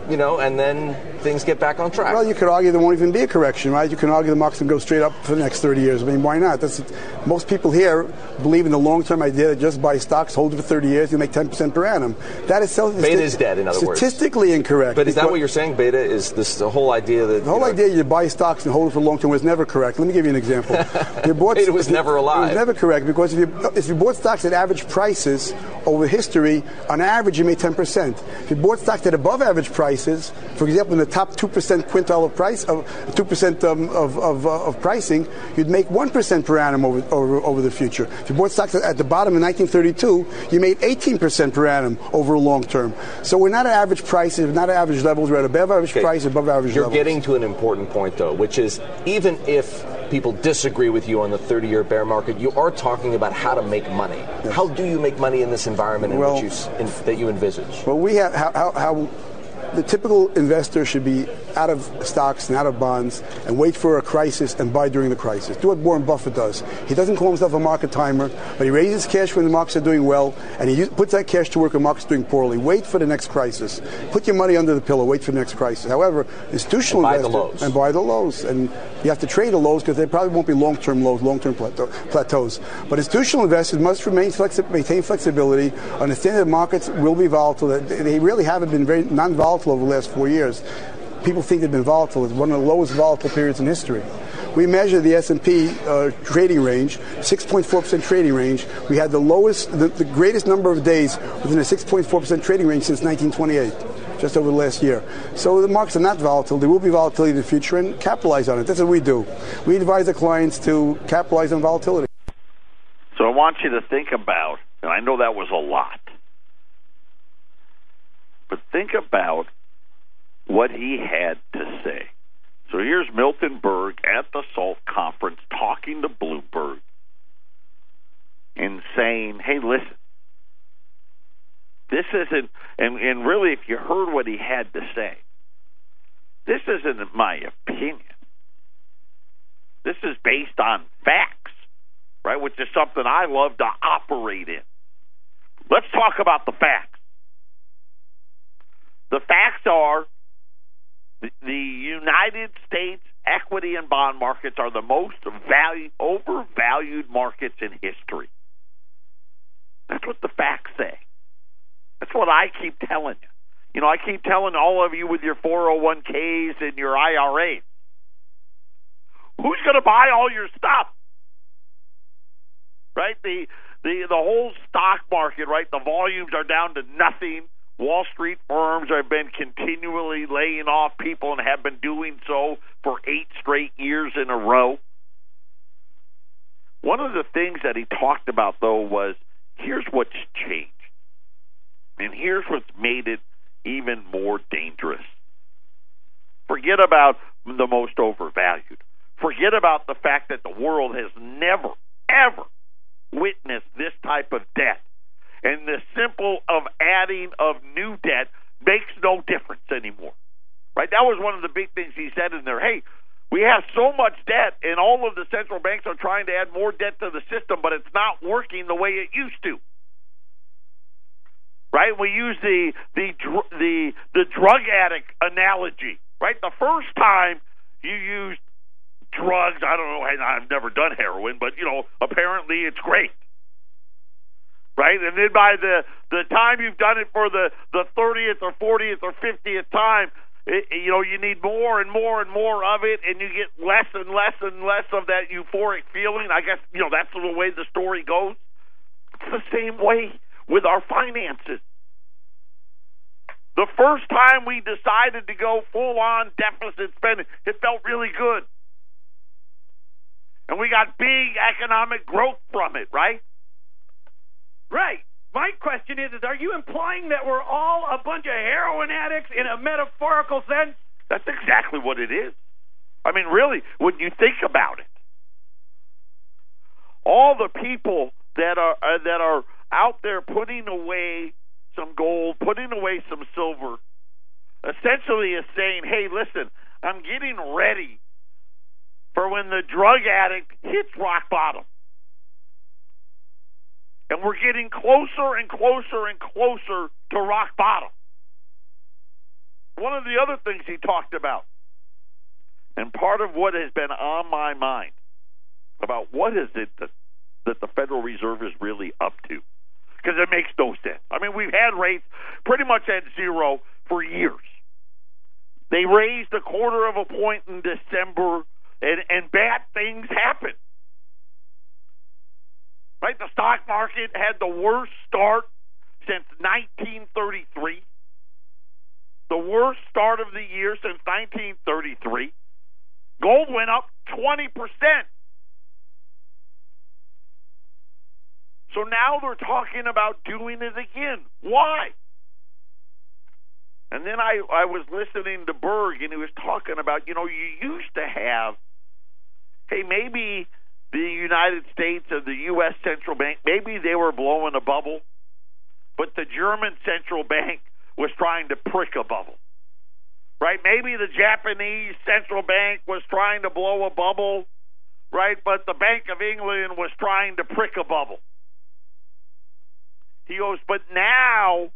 You 0.09 0.17
know, 0.17 0.39
and 0.39 0.59
then 0.59 0.95
things 1.21 1.43
get 1.43 1.59
back 1.59 1.79
on 1.79 1.89
track. 1.89 2.13
Well, 2.13 2.24
you 2.24 2.35
could 2.35 2.47
argue 2.47 2.71
there 2.71 2.79
won't 2.79 2.95
even 2.97 3.12
be 3.12 3.21
a 3.21 3.27
correction, 3.27 3.71
right? 3.71 3.89
You 3.89 3.97
can 3.97 4.09
argue 4.12 4.29
the 4.29 4.35
market's 4.35 4.59
going 4.59 4.69
to 4.69 4.75
go 4.75 4.79
straight 4.79 5.01
up 5.01 5.13
for 5.24 5.33
the 5.33 5.41
next 5.41 5.62
30 5.62 5.81
years. 5.81 6.03
I 6.03 6.05
mean, 6.05 6.21
why 6.21 6.38
not? 6.38 6.62
That's, 6.62 6.83
most 7.25 7.47
people 7.47 7.71
here 7.71 8.03
believe 8.43 8.67
in 8.67 8.71
the 8.71 8.77
long-term 8.77 9.24
idea 9.24 9.47
that 9.47 9.59
just 9.59 9.81
buy 9.81 9.97
stocks, 9.97 10.35
hold 10.35 10.53
it 10.53 10.57
for 10.57 10.62
30 10.62 10.88
years, 10.88 11.12
you 11.12 11.17
make 11.17 11.31
10% 11.31 11.74
per 11.74 11.85
annum. 11.85 12.15
That 12.45 12.62
is 12.62 12.69
so, 12.69 12.91
Beta 12.91 13.21
is 13.24 13.35
dead, 13.35 13.57
in 13.57 13.67
other 13.67 13.83
words. 13.83 14.00
statistically 14.00 14.51
incorrect. 14.53 14.95
but 14.95 15.07
is 15.07 15.15
that 15.15 15.29
what 15.29 15.39
you're 15.39 15.47
saying? 15.47 15.75
Beta 15.75 15.97
is 15.97 16.33
this 16.33 16.57
the 16.59 16.69
whole 16.69 16.91
idea 16.91 17.25
that 17.25 17.43
The 17.43 17.50
whole 17.50 17.59
you 17.59 17.65
know, 17.65 17.71
idea 17.71 17.88
you 17.88 18.03
buy 18.03 18.27
stocks 18.27 18.65
and 18.65 18.71
hold 18.71 18.89
it 18.89 18.91
for 18.91 19.00
long 19.00 19.17
term 19.17 19.31
was 19.31 19.43
never 19.43 19.65
correct. 19.65 19.97
Let 19.97 20.07
me 20.07 20.13
give 20.13 20.25
you 20.25 20.31
an 20.31 20.38
example. 20.38 20.75
You 21.25 21.33
bought, 21.33 21.55
Beta 21.55 21.71
was 21.74 21.89
never 21.89 22.17
alive. 22.17 22.43
It 22.43 22.47
was 22.50 22.55
never 22.55 22.74
correct 22.75 23.07
because 23.07 23.33
if 23.33 23.39
you 23.39 23.71
if 23.75 23.88
you 23.88 23.95
bought 23.95 24.15
stocks 24.15 24.45
at 24.45 24.53
average 24.53 24.88
prices 24.88 25.55
over 25.88 26.05
history, 26.05 26.62
on 26.88 27.01
average 27.01 27.39
you 27.39 27.45
made 27.45 27.57
10%. 27.57 28.12
If 28.43 28.51
you 28.51 28.55
bought 28.55 28.77
stocks 28.77 29.07
at 29.07 29.15
above 29.15 29.41
average 29.41 29.71
prices, 29.74 29.94
for 29.95 30.67
example, 30.67 30.93
in 30.93 30.99
the 30.99 31.05
top 31.05 31.35
2% 31.35 31.83
quintile 31.89 32.25
of 32.25 32.35
price 32.35 32.63
of 32.65 32.85
2% 33.15 33.63
um, 33.63 33.89
of, 33.89 34.17
of, 34.19 34.45
uh, 34.45 34.65
of 34.65 34.79
pricing, 34.81 35.27
you'd 35.55 35.69
make 35.69 35.87
1% 35.87 36.45
per 36.45 36.57
annum 36.57 36.83
over, 36.85 37.01
over 37.13 37.41
over 37.41 37.61
the 37.61 37.71
future. 37.71 38.05
If 38.21 38.29
you 38.29 38.35
bought 38.35 38.51
stocks 38.51 38.75
at 38.75 38.97
the 38.97 39.03
bottom 39.03 39.35
in 39.35 39.41
1932, 39.41 40.53
you 40.53 40.59
made 40.59 40.77
18% 40.79 41.53
per 41.53 41.67
annum 41.67 41.97
over 42.13 42.33
a 42.33 42.39
long 42.39 42.63
term. 42.63 42.93
So 43.23 43.37
we're 43.37 43.49
not 43.49 43.65
at 43.65 43.73
average 43.73 44.03
prices, 44.03 44.47
we're 44.47 44.53
not 44.53 44.69
at 44.69 44.75
average 44.75 45.03
levels, 45.03 45.31
we're 45.31 45.39
at 45.39 45.45
above 45.45 45.71
average 45.71 45.91
Okay. 45.91 46.01
price, 46.01 46.25
above 46.25 46.49
average 46.49 46.75
You're 46.75 46.83
levels. 46.85 46.97
getting 46.97 47.21
to 47.23 47.35
an 47.35 47.43
important 47.43 47.89
point, 47.89 48.17
though, 48.17 48.33
which 48.33 48.57
is 48.57 48.81
even 49.05 49.39
if 49.47 49.85
people 50.09 50.31
disagree 50.33 50.89
with 50.89 51.07
you 51.07 51.21
on 51.21 51.31
the 51.31 51.37
30 51.37 51.67
year 51.67 51.83
bear 51.83 52.05
market, 52.05 52.39
you 52.39 52.51
are 52.51 52.71
talking 52.71 53.15
about 53.15 53.33
how 53.33 53.55
to 53.55 53.61
make 53.61 53.89
money. 53.91 54.19
How 54.51 54.67
do 54.67 54.85
you 54.85 54.99
make 54.99 55.17
money 55.19 55.41
in 55.41 55.49
this 55.51 55.67
environment 55.67 56.13
in 56.13 56.19
Well- 56.19 56.41
which 56.41 56.53
you, 56.53 56.71
in, 56.79 56.87
that 57.05 57.17
you 57.17 57.29
envisage? 57.29 57.85
Well, 57.85 57.97
we 57.97 58.15
have 58.15 58.33
how, 58.33 58.51
how, 58.53 58.71
how 58.71 59.09
the 59.75 59.84
typical 59.84 60.32
investor 60.34 60.86
should 60.86 61.03
be 61.03 61.27
out 61.55 61.70
of 61.70 61.89
stocks 62.05 62.50
and 62.50 62.58
out 62.58 62.65
of 62.65 62.79
bonds 62.79 63.24
and 63.46 63.58
wait 63.58 63.75
for 63.75 63.98
a 63.98 64.01
crisis 64.01 64.55
and 64.55 64.74
buy 64.74 64.89
during 64.89 65.10
the 65.10 65.15
crisis. 65.15 65.58
Do 65.58 65.70
what 65.70 65.77
Warren 65.77 66.05
Buffett 66.05 66.36
does. 66.36 66.63
He 66.88 66.96
doesn't 66.96 67.15
call 67.17 67.29
himself 67.29 67.53
a 67.53 67.60
market 67.60 67.91
timer, 67.91 68.29
but 68.58 68.63
he 68.63 68.70
raises 68.70 69.05
cash 69.05 69.36
when 69.36 69.46
the 69.46 69.51
markets 69.51 69.75
are 69.75 69.82
doing 69.82 70.05
well, 70.05 70.34
and 70.60 70.70
he 70.70 70.86
puts 70.86 71.12
that 71.13 71.27
cash 71.27 71.50
to 71.51 71.60
work 71.60 71.74
when 71.74 71.84
markets 71.84 72.05
are 72.05 72.10
doing 72.10 72.24
poorly. 72.24 72.58
Wait 72.58 72.86
for 72.86 73.00
the 73.00 73.05
next 73.08 73.27
crisis. 73.29 73.82
Put 74.12 74.27
your 74.27 74.36
money 74.36 74.58
under 74.58 74.74
the 74.75 74.82
pillow. 74.82 75.05
Wait 75.05 75.24
for 75.24 75.32
the 75.32 75.39
next 75.39 75.55
crisis. 75.55 75.89
However, 75.89 76.25
institutional 76.51 77.05
and 77.05 77.12
buy 77.12 77.15
investors 77.17 77.32
the 77.32 77.38
lows. 77.38 77.62
and 77.62 77.74
buy 77.74 77.91
the 77.91 78.01
lows, 78.01 78.44
and 78.44 78.70
you 79.03 79.10
have 79.10 79.20
to 79.20 79.27
trade 79.27 79.51
the 79.53 79.58
lows 79.58 79.82
because 79.82 79.98
they 79.98 80.05
probably 80.05 80.34
won't 80.34 80.48
be 80.48 80.53
long-term 80.53 81.03
lows, 81.03 81.22
long-term 81.22 81.55
plateau, 81.55 81.88
plateaus. 82.10 82.60
But 82.89 83.00
institutional 83.00 83.46
investors 83.46 83.79
must 83.79 84.05
remain 84.05 84.32
flexi- 84.32 84.70
maintain 84.70 85.01
flexibility, 85.01 85.72
understand 86.00 86.38
that 86.38 86.46
markets 86.46 86.89
will 86.89 87.15
be 87.15 87.27
volatile. 87.27 87.67
That 87.67 87.88
They 87.88 88.20
really 88.20 88.44
haven't 88.44 88.72
been 88.72 88.86
very 88.86 89.03
non-volatile 89.03 89.64
over 89.72 89.84
the 89.84 89.89
last 89.89 90.12
four 90.12 90.27
years. 90.27 90.63
People 91.24 91.41
think 91.41 91.62
they've 91.62 91.72
been 91.72 91.84
volatile. 91.84 92.24
It's 92.25 92.34
one 92.34 92.51
of 92.51 92.62
the 92.62 92.67
lowest 92.67 92.93
volatile 92.93 93.29
periods 93.29 93.60
in 93.60 93.65
history. 93.65 94.03
We 94.55 94.67
measure 94.67 95.01
the 95.01 95.15
S&P 95.15 95.69
uh, 95.86 96.12
trading 96.24 96.62
range, 96.62 96.98
6.4% 96.98 98.03
trading 98.03 98.34
range. 98.34 98.65
We 98.89 98.98
had 98.98 99.12
the 99.12 99.19
lowest, 99.19 99.72
the, 99.72 99.88
the 99.88 100.05
greatest 100.05 100.48
number 100.48 100.72
of 100.72 100.84
days 100.84 101.17
within 101.43 101.57
a 101.57 101.62
6.4% 101.62 102.43
trading 102.43 102.67
range 102.67 102.84
since 102.84 103.01
1928 103.01 104.19
just 104.19 104.38
over 104.38 104.50
the 104.50 104.55
last 104.55 104.81
year. 104.81 105.03
So 105.36 105.62
the 105.62 105.67
markets 105.67 105.95
are 105.95 106.01
not 106.01 106.17
volatile. 106.17 106.57
There 106.57 106.69
will 106.69 106.79
be 106.79 106.89
volatility 106.89 107.31
in 107.31 107.38
the 107.38 107.43
future 107.43 107.77
and 107.77 108.00
capitalize 108.00 108.48
on 108.48 108.60
it. 108.60 108.63
That's 108.63 108.79
what 108.79 108.88
we 108.88 109.00
do. 109.00 109.25
We 109.65 109.75
advise 109.75 110.05
the 110.05 110.13
clients 110.13 110.57
to 110.60 111.00
capitalize 111.07 111.51
on 111.51 111.62
volatility. 111.62 112.07
So 113.17 113.25
I 113.25 113.29
want 113.29 113.57
you 113.63 113.69
to 113.72 113.81
think 113.81 114.12
about, 114.12 114.60
and 114.84 114.91
I 114.91 115.00
know 115.00 115.17
that 115.17 115.36
was 115.36 115.50
a 115.51 115.55
lot, 115.55 116.00
but 118.49 118.59
think 118.71 118.91
about 118.93 119.45
what 120.47 120.71
he 120.71 120.97
had 120.99 121.37
to 121.53 121.81
say. 121.83 122.03
So 122.71 122.79
here's 122.79 123.07
Milton 123.15 123.59
Berg 123.61 123.95
at 124.03 124.25
the 124.33 124.43
SALT 124.53 124.77
conference 124.87 125.39
talking 125.49 126.01
to 126.01 126.09
Bloomberg 126.09 126.79
and 128.55 128.81
saying, 128.95 129.39
hey, 129.43 129.59
listen, 129.63 129.97
this 131.89 132.05
isn't, 132.13 132.49
and, 132.77 132.99
and 132.99 133.25
really, 133.25 133.53
if 133.53 133.59
you 133.67 133.77
heard 133.77 134.11
what 134.11 134.27
he 134.27 134.37
had 134.37 134.71
to 134.73 134.81
say, 134.95 135.17
this 136.47 136.61
isn't 136.67 137.15
my 137.15 137.39
opinion. 137.67 137.99
This 139.83 139.95
is 140.03 140.17
based 140.23 140.59
on 140.59 140.81
facts, 141.03 141.51
right? 142.23 142.41
Which 142.41 142.59
is 142.59 142.67
something 142.73 143.03
I 143.05 143.25
love 143.29 143.57
to 143.57 143.69
operate 143.83 144.49
in. 144.49 144.61
Let's 145.69 145.85
talk 145.93 146.15
about 146.19 146.45
the 146.45 146.53
facts. 146.53 146.94
The 149.12 149.19
facts 149.19 149.65
are 149.65 150.05
the, 151.21 151.53
United 151.53 152.51
States 152.67 153.01
equity 153.25 153.75
and 153.75 153.89
bond 153.89 154.19
markets 154.19 154.57
are 154.59 154.71
the 154.71 154.81
most 154.81 155.15
value, 155.47 155.89
overvalued 156.00 157.09
markets 157.09 157.55
in 157.62 157.71
history. 157.81 158.29
That's 159.89 160.05
what 160.05 160.17
the 160.21 160.29
facts 160.29 160.71
say. 160.77 160.97
That's 162.00 162.13
what 162.13 162.29
I 162.29 162.47
keep 162.62 162.77
telling 162.79 163.15
you. 163.21 163.29
You 163.74 163.81
know, 163.81 163.88
I 163.88 163.97
keep 163.97 164.24
telling 164.24 164.55
all 164.55 164.85
of 164.85 164.93
you 164.93 165.07
with 165.07 165.21
your 165.21 165.35
401ks 165.35 166.62
and 166.62 166.77
your 166.77 166.97
IRAs. 166.97 167.63
Who's 169.38 169.59
going 169.65 169.75
to 169.75 169.81
buy 169.81 170.12
all 170.13 170.31
your 170.31 170.47
stuff? 170.57 170.88
Right? 172.95 173.15
The 173.24 173.47
the 173.83 174.07
the 174.07 174.15
whole 174.15 174.51
stock 174.69 175.01
market, 175.12 175.47
right? 175.47 175.69
The 175.69 175.81
volumes 175.83 176.31
are 176.33 176.45
down 176.45 176.75
to 176.75 176.81
nothing. 176.97 177.43
Wall 177.77 178.05
Street 178.13 178.38
firms 178.48 178.89
have 178.89 179.10
been 179.10 179.29
continually 179.29 180.25
laying 180.29 180.67
off 180.67 180.98
people 180.98 181.34
and 181.34 181.41
have 181.46 181.62
been 181.62 181.77
doing 181.82 182.20
so 182.25 182.58
for 182.84 183.00
eight 183.08 183.27
straight 183.39 183.72
years 183.77 184.13
in 184.15 184.29
a 184.29 184.38
row. 184.38 184.79
One 186.82 187.00
of 187.00 187.13
the 187.13 187.25
things 187.34 187.60
that 187.63 187.75
he 187.75 187.86
talked 187.86 188.29
about, 188.29 188.55
though, 188.62 188.82
was 188.82 189.15
here's 189.55 189.86
what's 189.91 190.15
changed. 190.48 190.72
And 191.98 192.13
here's 192.13 192.46
what's 192.50 192.70
made 192.79 193.08
it 193.08 193.20
even 193.65 194.03
more 194.12 194.39
dangerous. 194.51 195.03
Forget 196.48 196.79
about 196.79 197.17
the 197.46 197.67
most 197.67 197.98
overvalued. 198.00 198.77
Forget 199.20 199.53
about 199.58 199.88
the 199.88 199.96
fact 199.96 200.29
that 200.29 200.44
the 200.44 200.62
world 200.62 200.96
has 200.96 201.12
never, 201.20 201.70
ever 202.10 202.44
witnessed 203.12 203.65
this 203.77 203.94
type 204.03 204.32
of 204.32 204.41
debt. 204.55 204.82
And 205.45 205.67
the 205.69 205.77
simple 205.93 206.41
of 206.49 206.63
adding 206.81 207.29
of 207.38 207.62
new 207.77 207.97
debt 208.01 208.34
makes 208.65 208.89
no 209.03 209.21
difference 209.29 209.62
anymore. 209.69 210.17
Right? 210.75 210.89
That 210.89 211.05
was 211.05 211.21
one 211.21 211.36
of 211.38 211.45
the 211.45 211.53
big 211.53 211.71
things 211.77 211.93
he 211.95 212.10
said 212.17 212.34
in 212.34 212.43
there. 212.43 212.60
Hey, 212.60 212.81
we 213.31 213.41
have 213.45 213.62
so 213.77 213.93
much 213.93 214.17
debt, 214.25 214.58
and 214.65 214.81
all 214.81 215.08
of 215.08 215.13
the 215.13 215.29
central 215.29 215.62
banks 215.62 215.86
are 215.86 215.95
trying 215.95 216.25
to 216.27 216.34
add 216.34 216.51
more 216.51 216.73
debt 216.73 216.97
to 216.99 217.13
the 217.13 217.21
system, 217.29 217.62
but 217.62 217.71
it's 217.71 217.93
not 217.93 218.25
working 218.25 218.65
the 218.67 218.75
way 218.75 219.05
it 219.05 219.13
used 219.13 219.38
to 219.43 219.62
right? 221.75 221.91
We 221.99 222.10
use 222.10 222.38
the 222.41 222.71
the 222.95 223.12
the 223.51 223.91
the 224.13 224.23
drug 224.31 224.63
addict 224.71 225.12
analogy, 225.19 225.99
right? 226.21 226.39
The 226.39 226.51
first 226.58 226.88
time 226.95 227.41
you 227.84 227.91
used 227.91 228.39
drugs, 229.12 229.60
I 229.60 229.75
don't 229.75 229.91
know, 229.91 230.01
I've 230.01 230.49
never 230.49 230.69
done 230.69 230.95
heroin, 230.97 231.36
but 231.38 231.58
you 231.58 231.65
know, 231.65 231.84
apparently 231.99 232.63
it's 232.63 232.79
great. 232.79 233.12
Right? 234.77 234.99
And 234.99 235.17
then 235.17 235.31
by 235.33 235.55
the 235.59 235.83
the 236.11 236.23
time 236.29 236.59
you've 236.59 236.77
done 236.77 236.97
it 236.97 237.07
for 237.13 237.29
the 237.29 237.49
the 237.71 237.85
30th 237.97 238.41
or 238.41 238.51
40th 238.59 239.03
or 239.03 239.13
50th 239.13 239.69
time, 239.71 240.11
it, 240.45 240.65
you 240.69 240.91
know, 240.91 241.01
you 241.01 241.17
need 241.17 241.41
more 241.41 241.81
and 241.81 241.89
more 241.89 242.21
and 242.21 242.29
more 242.29 242.63
of 242.63 242.81
it, 242.83 242.99
and 243.07 243.19
you 243.19 243.27
get 243.29 243.49
less 243.65 243.88
and 243.93 244.09
less 244.09 244.35
and 244.41 244.63
less 244.63 244.85
of 244.93 245.07
that 245.07 245.31
euphoric 245.33 245.88
feeling. 245.91 246.27
I 246.31 246.41
guess, 246.41 246.59
you 246.73 246.79
know, 246.79 246.89
that's 246.91 247.09
the 247.13 247.33
way 247.33 247.49
the 247.49 247.65
story 247.69 248.03
goes. 248.03 248.35
It's 249.15 249.31
the 249.31 249.43
same 249.51 249.77
way 249.79 250.13
with 250.47 250.65
our 250.65 250.83
finances. 250.88 251.63
The 253.55 253.67
first 253.77 254.03
time 254.09 254.45
we 254.45 254.59
decided 254.59 255.27
to 255.27 255.33
go 255.33 255.63
full 255.71 255.97
on 255.99 256.31
deficit 256.38 256.91
spending, 256.97 257.25
it 257.45 257.55
felt 257.61 257.81
really 257.85 258.11
good. 258.15 258.43
And 260.49 260.59
we 260.59 260.69
got 260.69 260.97
big 260.99 261.39
economic 261.39 262.05
growth 262.05 262.38
from 262.51 262.75
it, 262.75 262.89
right? 262.93 263.21
Right. 264.75 264.99
My 265.33 265.51
question 265.61 265.99
is, 265.99 266.11
is 266.11 266.19
are 266.27 266.35
you 266.35 266.53
implying 266.53 267.07
that 267.09 267.23
we're 267.25 267.41
all 267.41 267.88
a 267.88 267.97
bunch 268.03 268.25
of 268.27 268.35
heroin 268.35 268.91
addicts 268.91 269.31
in 269.31 269.47
a 269.47 269.55
metaphorical 269.55 270.43
sense? 270.51 270.75
That's 271.09 271.23
exactly 271.23 271.79
what 271.79 271.97
it 271.97 272.11
is. 272.11 272.33
I 273.05 273.13
mean, 273.15 273.27
really, 273.31 273.63
when 273.79 273.95
you 273.99 274.11
think 274.19 274.43
about 274.43 274.79
it, 274.79 274.91
all 277.05 277.38
the 277.39 277.47
people 277.47 278.11
that 278.35 278.57
are 278.57 278.75
uh, 278.83 278.99
that 279.05 279.21
are 279.21 279.43
out 279.71 279.99
there 280.03 280.19
putting 280.21 280.67
away 280.67 281.31
some 281.75 281.93
gold, 281.95 282.35
putting 282.43 282.71
away 282.73 282.99
some 283.09 283.23
silver, 283.33 283.77
essentially 284.63 285.39
is 285.39 285.45
saying, 285.55 285.83
hey, 285.85 286.07
listen, 286.11 286.51
I'm 286.83 286.99
getting 287.03 287.38
ready 287.55 287.99
for 289.13 289.29
when 289.29 289.49
the 289.49 289.61
drug 289.63 290.01
addict 290.03 290.51
hits 290.63 290.89
rock 290.99 291.29
bottom. 291.29 291.63
And 294.10 294.24
we're 294.24 294.39
getting 294.39 294.70
closer 294.70 295.36
and 295.39 295.50
closer 295.50 296.08
and 296.08 296.20
closer 296.20 296.89
to 297.12 297.20
rock 297.20 297.58
bottom. 297.58 297.89
One 299.78 299.94
of 299.94 300.04
the 300.04 300.22
other 300.22 300.39
things 300.44 300.63
he 300.65 300.78
talked 300.78 301.13
about, 301.13 301.46
and 302.78 302.94
part 302.94 303.22
of 303.22 303.34
what 303.34 303.54
has 303.54 303.72
been 303.74 303.91
on 303.91 304.30
my 304.30 304.54
mind 304.54 304.91
about 305.82 306.13
what 306.13 306.34
is 306.34 306.50
it 306.56 306.70
that, 306.80 306.89
that 307.46 307.60
the 307.62 307.68
Federal 307.68 308.02
Reserve 308.02 308.41
is 308.44 308.54
really 308.60 308.94
up 309.02 309.13
to 309.28 309.41
because 309.98 310.20
it 310.22 310.30
makes 310.30 310.50
no 310.58 310.76
sense. 310.84 311.02
I 311.10 311.20
mean, 311.20 311.36
we've 311.36 311.52
had 311.52 311.78
rates 311.80 312.04
pretty 312.46 312.63
much 312.63 312.84
at 312.88 313.04
zero 313.15 313.62
for 313.88 314.04
years. 314.04 314.46
They 315.72 315.86
raised 315.86 316.32
a 316.34 316.41
quarter 316.41 316.88
of 316.88 316.96
a 316.96 317.06
point 317.06 317.44
in 317.48 317.62
December, 317.62 318.44
and, 318.82 319.02
and 319.10 319.32
bad 319.32 319.62
things 319.74 320.06
happen. 320.10 320.54
Right? 323.06 323.20
The 323.20 323.30
stock 323.34 323.60
market 323.68 324.10
had 324.15 324.39
the 324.39 324.48
worst 324.48 324.91
start 325.06 325.44
since 326.08 326.26
1933. 326.41 327.84
The 329.30 329.38
worst 329.38 329.80
start 329.91 330.20
of 330.20 330.34
the 330.34 330.41
year 330.41 330.76
since 330.82 330.98
1933. 331.06 332.34
Gold 333.22 333.54
went 333.54 333.70
up 333.70 333.86
20%. 334.10 334.50
So 338.74 338.82
now 338.82 339.20
they're 339.22 339.36
talking 339.36 339.86
about 339.86 340.18
doing 340.26 340.63
it 340.63 340.74
again. 340.74 341.22
Why? 341.41 341.89
And 343.91 344.04
then 344.04 344.20
I, 344.20 344.41
I 344.52 344.65
was 344.65 344.84
listening 344.89 345.46
to 345.46 345.54
Berg, 345.54 346.02
and 346.02 346.12
he 346.12 346.18
was 346.18 346.34
talking 346.41 346.80
about, 346.80 347.08
you 347.08 347.13
know, 347.13 347.28
you 347.28 347.70
used 347.70 347.94
to 347.94 348.02
have, 348.02 348.56
hey, 349.70 349.84
maybe 349.88 350.48
the 350.95 351.12
United 351.12 351.65
States 351.73 352.05
or 352.10 352.21
the 352.21 352.47
U.S. 352.55 352.73
Central 352.84 353.17
Bank, 353.17 353.39
maybe 353.45 353.79
they 353.84 353.95
were 353.95 354.13
blowing 354.13 354.55
a 354.55 354.62
bubble, 354.63 355.01
but 355.97 356.15
the 356.15 356.23
German 356.23 356.73
Central 356.88 357.23
Bank 357.27 357.60
was 357.97 358.12
trying 358.17 358.47
to 358.49 358.55
prick 358.55 358.95
a 358.95 359.03
bubble. 359.03 359.36
right? 360.41 360.60
Maybe 360.63 360.95
the 360.95 361.08
Japanese 361.08 361.95
central 362.05 362.41
bank 362.41 362.81
was 362.88 363.01
trying 363.10 363.43
to 363.43 363.49
blow 363.49 363.86
a 363.86 363.89
bubble, 363.89 364.45
right? 365.12 365.38
But 365.43 365.65
the 365.65 365.73
Bank 365.73 366.05
of 366.13 366.21
England 366.21 366.77
was 366.77 366.91
trying 366.99 367.38
to 367.38 367.43
prick 367.43 367.71
a 367.79 367.84
bubble. 367.84 368.19
He 370.25 370.38
goes, 370.38 370.58
but 370.67 370.81
now 370.93 371.69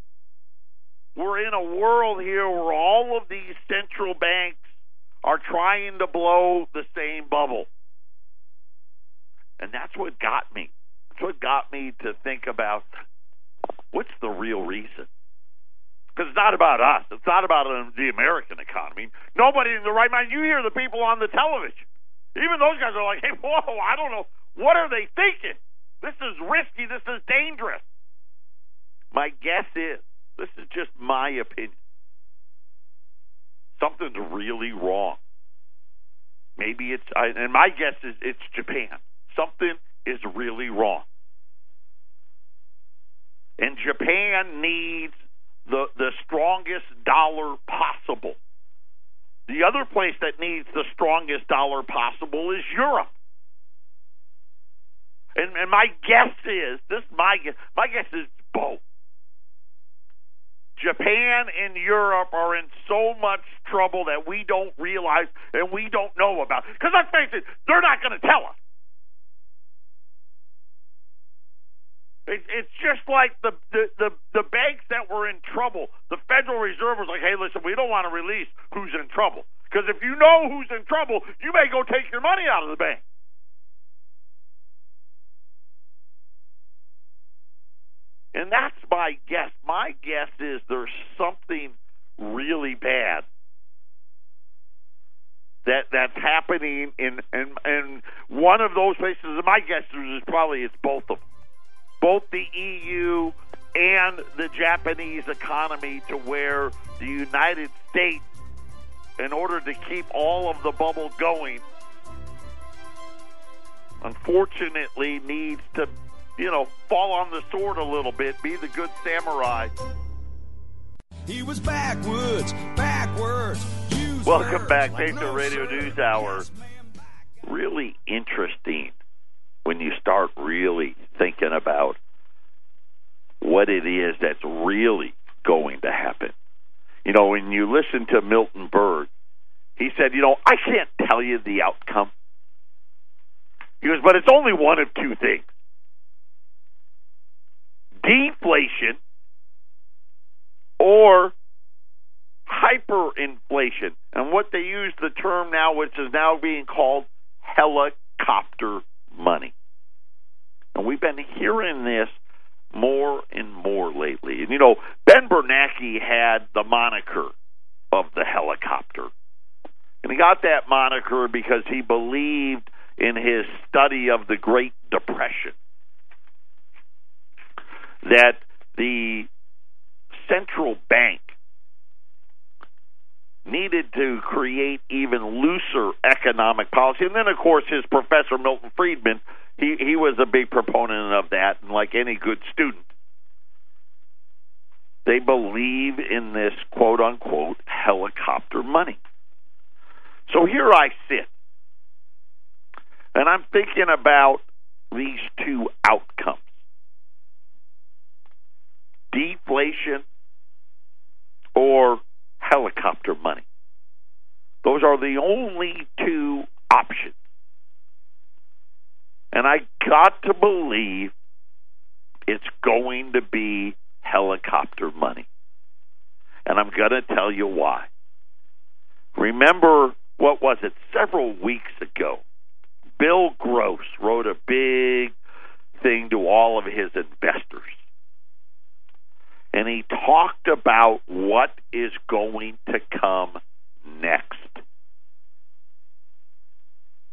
we're 1.15 1.45
in 1.45 1.53
a 1.53 1.63
world 1.63 2.21
here 2.21 2.49
where 2.49 2.73
all 2.73 3.17
of 3.17 3.29
these 3.29 3.55
central 3.67 4.13
banks 4.13 4.57
are 5.23 5.37
trying 5.39 5.99
to 5.99 6.07
blow 6.07 6.67
the 6.73 6.83
same 6.95 7.29
bubble. 7.29 7.65
And 9.59 9.73
that's 9.73 9.95
what 9.95 10.19
got 10.19 10.47
me. 10.55 10.71
That's 11.09 11.21
what 11.21 11.39
got 11.39 11.71
me 11.71 11.93
to 12.01 12.13
think 12.23 12.47
about 12.47 12.83
what's 13.91 14.13
the 14.21 14.29
real 14.29 14.61
reason? 14.61 15.07
Because 16.09 16.31
it's 16.31 16.39
not 16.39 16.53
about 16.53 16.79
us. 16.81 17.05
It's 17.11 17.27
not 17.27 17.43
about 17.43 17.67
the 17.95 18.09
American 18.09 18.59
economy. 18.59 19.07
Nobody 19.35 19.71
in 19.71 19.83
the 19.83 19.91
right 19.91 20.11
mind. 20.11 20.31
You 20.31 20.43
hear 20.43 20.63
the 20.63 20.71
people 20.71 21.03
on 21.03 21.19
the 21.19 21.27
television. 21.27 21.87
Even 22.35 22.59
those 22.59 22.79
guys 22.79 22.95
are 22.95 23.03
like, 23.03 23.19
hey, 23.21 23.35
whoa, 23.43 23.79
I 23.79 23.95
don't 23.95 24.11
know. 24.11 24.27
What 24.55 24.75
are 24.75 24.89
they 24.89 25.07
thinking? 25.15 25.57
This 26.01 26.15
is 26.19 26.35
risky. 26.39 26.87
This 26.87 27.03
is 27.07 27.21
dangerous. 27.27 27.81
My 29.13 29.29
guess 29.41 29.67
is, 29.75 29.99
this 30.37 30.49
is 30.57 30.67
just 30.71 30.91
my 30.99 31.29
opinion, 31.29 31.75
something's 33.79 34.15
really 34.31 34.71
wrong. 34.71 35.17
Maybe 36.57 36.91
it's, 36.91 37.03
and 37.15 37.51
my 37.51 37.69
guess 37.69 37.95
is 38.03 38.15
it's 38.21 38.39
Japan. 38.55 38.99
Something 39.39 39.75
is 40.05 40.19
really 40.35 40.69
wrong. 40.69 41.03
And 43.57 43.77
Japan 43.77 44.61
needs 44.61 45.13
the, 45.69 45.85
the 45.97 46.11
strongest 46.25 46.87
dollar 47.05 47.55
possible. 47.67 48.35
The 49.47 49.63
other 49.63 49.85
place 49.85 50.15
that 50.21 50.39
needs 50.39 50.67
the 50.73 50.83
strongest 50.93 51.47
dollar 51.47 51.83
possible 51.83 52.51
is 52.51 52.63
Europe. 52.75 53.09
And, 55.35 55.55
and 55.55 55.71
my 55.71 55.87
guess 56.03 56.35
is 56.43 56.79
this. 56.89 57.03
My 57.15 57.37
guess, 57.43 57.55
my 57.75 57.87
guess 57.87 58.07
is 58.11 58.27
both. 58.53 58.79
Japan 60.83 61.47
and 61.51 61.75
Europe 61.75 62.33
are 62.33 62.55
in 62.55 62.65
so 62.87 63.13
much 63.19 63.43
trouble 63.67 64.05
that 64.05 64.27
we 64.27 64.45
don't 64.47 64.73
realize 64.77 65.27
and 65.53 65.71
we 65.71 65.89
don't 65.91 66.11
know 66.17 66.41
about. 66.41 66.63
Because 66.71 66.91
let's 66.95 67.11
face 67.11 67.31
it, 67.33 67.43
they're 67.67 67.81
not 67.81 68.01
going 68.01 68.15
to 68.19 68.23
tell 68.25 68.47
us. 68.47 68.58
It's 72.27 72.69
just 72.77 73.01
like 73.09 73.33
the, 73.41 73.57
the, 73.71 73.89
the, 73.97 74.09
the 74.33 74.43
banks 74.43 74.85
that 74.89 75.09
were 75.09 75.27
in 75.27 75.41
trouble. 75.41 75.87
The 76.09 76.17
Federal 76.27 76.59
Reserve 76.59 77.01
was 77.01 77.09
like, 77.09 77.21
hey, 77.21 77.33
listen, 77.33 77.61
we 77.65 77.73
don't 77.73 77.89
want 77.89 78.05
to 78.05 78.13
release 78.13 78.47
who's 78.73 78.93
in 78.93 79.09
trouble. 79.09 79.45
Because 79.65 79.89
if 79.89 80.01
you 80.03 80.15
know 80.15 80.49
who's 80.49 80.69
in 80.69 80.85
trouble, 80.85 81.21
you 81.41 81.51
may 81.53 81.65
go 81.71 81.81
take 81.81 82.11
your 82.11 82.21
money 82.21 82.43
out 82.45 82.63
of 82.63 82.69
the 82.69 82.77
bank. 82.77 83.01
And 88.33 88.51
that's 88.51 88.77
my 88.91 89.17
guess. 89.27 89.49
My 89.65 89.93
guess 90.03 90.29
is 90.39 90.61
there's 90.69 90.93
something 91.17 91.73
really 92.17 92.75
bad 92.75 93.23
that 95.65 95.85
that's 95.91 96.15
happening 96.15 96.91
in 96.97 97.19
in, 97.33 97.53
in 97.65 98.01
one 98.29 98.61
of 98.61 98.71
those 98.75 98.95
places. 98.97 99.17
My 99.45 99.59
guess 99.59 99.83
is 99.93 100.21
probably 100.27 100.61
it's 100.63 100.73
both 100.81 101.03
of 101.09 101.17
them, 101.19 101.27
both 102.01 102.23
the 102.31 102.45
EU 102.53 103.31
and 103.75 104.19
the 104.37 104.49
Japanese 104.57 105.27
economy, 105.27 106.01
to 106.07 106.17
where 106.17 106.71
the 106.99 107.05
United 107.05 107.69
States, 107.89 108.23
in 109.19 109.33
order 109.33 109.59
to 109.59 109.73
keep 109.73 110.05
all 110.13 110.49
of 110.49 110.61
the 110.63 110.71
bubble 110.71 111.11
going, 111.17 111.59
unfortunately 114.03 115.19
needs 115.19 115.61
to 115.75 115.87
you 116.39 116.49
know, 116.49 116.65
fall 116.87 117.11
on 117.11 117.29
the 117.31 117.43
sword 117.51 117.77
a 117.77 117.83
little 117.83 118.13
bit, 118.13 118.41
be 118.41 118.55
the 118.55 118.69
good 118.69 118.89
samurai. 119.03 119.67
He 121.27 121.43
was 121.43 121.59
backwards, 121.59 122.53
backwards. 122.75 123.63
Welcome 124.25 124.65
back, 124.67 124.95
Patriot 124.95 125.33
Radio 125.33 125.65
News 125.69 125.99
Hour. 125.99 126.45
Really 127.45 127.97
interesting 128.07 128.91
when 129.69 129.79
you 129.79 129.91
start 130.01 130.31
really 130.35 130.95
thinking 131.19 131.51
about 131.55 131.95
what 133.39 133.69
it 133.69 133.85
is 133.85 134.15
that's 134.19 134.43
really 134.43 135.13
going 135.45 135.79
to 135.81 135.91
happen. 135.91 136.29
You 137.05 137.13
know, 137.13 137.27
when 137.27 137.51
you 137.51 137.71
listen 137.71 138.07
to 138.07 138.19
Milton 138.23 138.67
Berg, 138.71 139.09
he 139.75 139.89
said, 139.95 140.15
you 140.15 140.23
know, 140.23 140.37
I 140.43 140.55
can't 140.65 140.89
tell 141.07 141.21
you 141.21 141.37
the 141.37 141.61
outcome. 141.61 142.09
He 143.79 143.89
goes, 143.89 143.99
but 144.03 144.15
it's 144.15 144.27
only 144.33 144.53
one 144.53 144.79
of 144.79 144.87
two 144.95 145.15
things 145.21 145.43
deflation 148.01 148.97
or 150.79 151.31
hyperinflation. 152.49 153.93
And 154.13 154.31
what 154.31 154.47
they 154.51 154.61
use 154.61 154.95
the 154.99 155.11
term 155.11 155.51
now, 155.51 155.75
which 155.75 155.93
is 155.99 156.11
now 156.11 156.39
being 156.41 156.65
called 156.65 157.05
helicopter 157.41 158.79
money. 159.15 159.53
And 160.79 160.87
we've 160.87 161.01
been 161.01 161.19
hearing 161.37 161.83
this 161.83 162.07
more 162.73 163.23
and 163.33 163.53
more 163.53 163.91
lately. 163.91 164.41
And 164.43 164.49
you 164.49 164.57
know, 164.57 164.75
Ben 165.05 165.27
Bernanke 165.27 165.99
had 166.01 166.47
the 166.53 166.63
moniker 166.63 167.27
of 167.91 168.05
the 168.15 168.23
helicopter. 168.23 169.09
And 170.01 170.09
he 170.09 170.17
got 170.17 170.43
that 170.43 170.69
moniker 170.69 171.27
because 171.27 171.63
he 171.67 171.81
believed 171.81 172.69
in 172.97 173.17
his 173.17 173.43
study 173.67 174.09
of 174.09 174.27
the 174.27 174.37
Great 174.37 174.71
Depression 174.89 175.51
that 178.03 178.37
the 178.77 179.23
central 180.29 180.77
bank 180.89 181.19
needed 183.45 183.85
to 183.93 184.19
create 184.21 184.81
even 184.89 185.41
looser 185.41 185.91
economic 186.03 186.71
policy. 186.71 187.05
And 187.05 187.15
then, 187.15 187.27
of 187.27 187.37
course, 187.37 187.63
his 187.67 187.83
professor, 187.89 188.37
Milton 188.37 188.71
Friedman, 188.75 189.21
he, 189.57 189.75
he 189.79 189.95
was 189.95 190.15
a 190.21 190.25
big 190.25 190.49
proponent 190.49 191.13
of 191.13 191.31
that. 191.31 191.57
And 191.61 191.71
like 191.71 191.95
any 191.95 192.15
good 192.15 192.39
student, 192.51 192.85
they 195.05 195.19
believe 195.19 195.99
in 195.99 196.33
this 196.33 196.53
quote 196.71 196.99
unquote 196.99 197.57
helicopter 197.65 198.63
money. 198.63 198.99
So 200.33 200.45
here 200.45 200.71
I 200.71 200.89
sit. 201.07 201.27
And 203.15 203.27
I'm 203.27 203.43
thinking 203.51 203.87
about 203.91 204.39
these 204.91 205.19
two 205.45 205.69
outcomes 205.83 206.39
deflation 209.11 210.03
or 211.55 211.99
helicopter 212.49 213.15
money. 213.15 213.43
Those 214.63 214.83
are 214.83 214.97
the 214.97 215.21
only 215.23 215.87
two 216.05 216.43
options. 216.71 217.13
And 219.31 219.47
I 219.47 219.57
got 219.87 220.21
to 220.23 220.33
believe 220.33 221.11
it's 222.27 222.43
going 222.63 223.13
to 223.13 223.21
be 223.21 223.75
helicopter 224.01 224.91
money. 224.91 225.27
And 226.45 226.59
I'm 226.59 226.71
going 226.75 226.91
to 226.91 227.01
tell 227.01 227.31
you 227.31 227.47
why. 227.47 227.85
Remember, 229.17 229.93
what 230.17 230.41
was 230.41 230.57
it, 230.63 230.73
several 230.93 231.35
weeks 231.35 231.71
ago? 231.81 232.19
Bill 232.99 233.29
Gross 233.37 233.79
wrote 234.01 234.25
a 234.25 234.35
big 234.47 235.13
thing 235.81 236.09
to 236.09 236.27
all 236.27 236.59
of 236.59 236.65
his 236.65 236.91
investors 236.95 237.69
and 239.53 239.67
he 239.67 239.83
talked 239.89 240.47
about 240.47 241.01
what 241.07 241.49
is 241.73 241.91
going 242.09 242.57
to 242.67 242.79
come 242.99 243.37
next. 244.01 244.33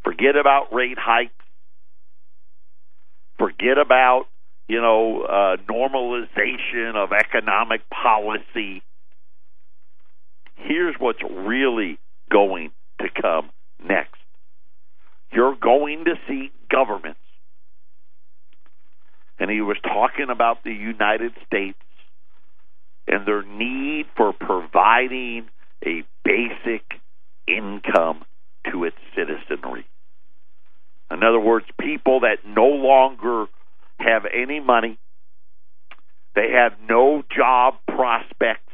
Forget 0.04 0.36
about 0.36 0.72
rate 0.72 0.98
hikes. 0.98 1.32
Forget 3.38 3.78
about, 3.78 4.26
you 4.68 4.80
know, 4.80 5.22
uh, 5.22 5.56
normalization 5.70 6.94
of 6.94 7.10
economic 7.12 7.82
policy. 7.90 8.82
Here's 10.54 10.94
what's 10.98 11.22
really 11.22 11.98
going 12.30 12.70
to 13.00 13.08
come 13.20 13.50
next. 13.82 14.14
You're 15.32 15.56
going 15.56 16.04
to 16.04 16.14
see 16.28 16.50
governments, 16.70 17.20
and 19.38 19.50
he 19.50 19.60
was 19.60 19.76
talking 19.82 20.30
about 20.30 20.64
the 20.64 20.72
United 20.72 21.32
States 21.46 21.76
and 23.06 23.26
their 23.26 23.42
need 23.42 24.06
for 24.16 24.32
providing 24.32 25.48
a 25.84 26.02
basic 26.24 26.82
income 27.46 28.24
to 28.72 28.84
its 28.84 28.96
citizenry. 29.14 29.86
In 31.10 31.22
other 31.22 31.40
words, 31.40 31.66
people 31.80 32.20
that 32.20 32.38
no 32.46 32.66
longer 32.66 33.46
have 33.98 34.22
any 34.32 34.60
money, 34.60 34.98
they 36.34 36.50
have 36.52 36.72
no 36.88 37.22
job 37.34 37.74
prospects, 37.86 38.72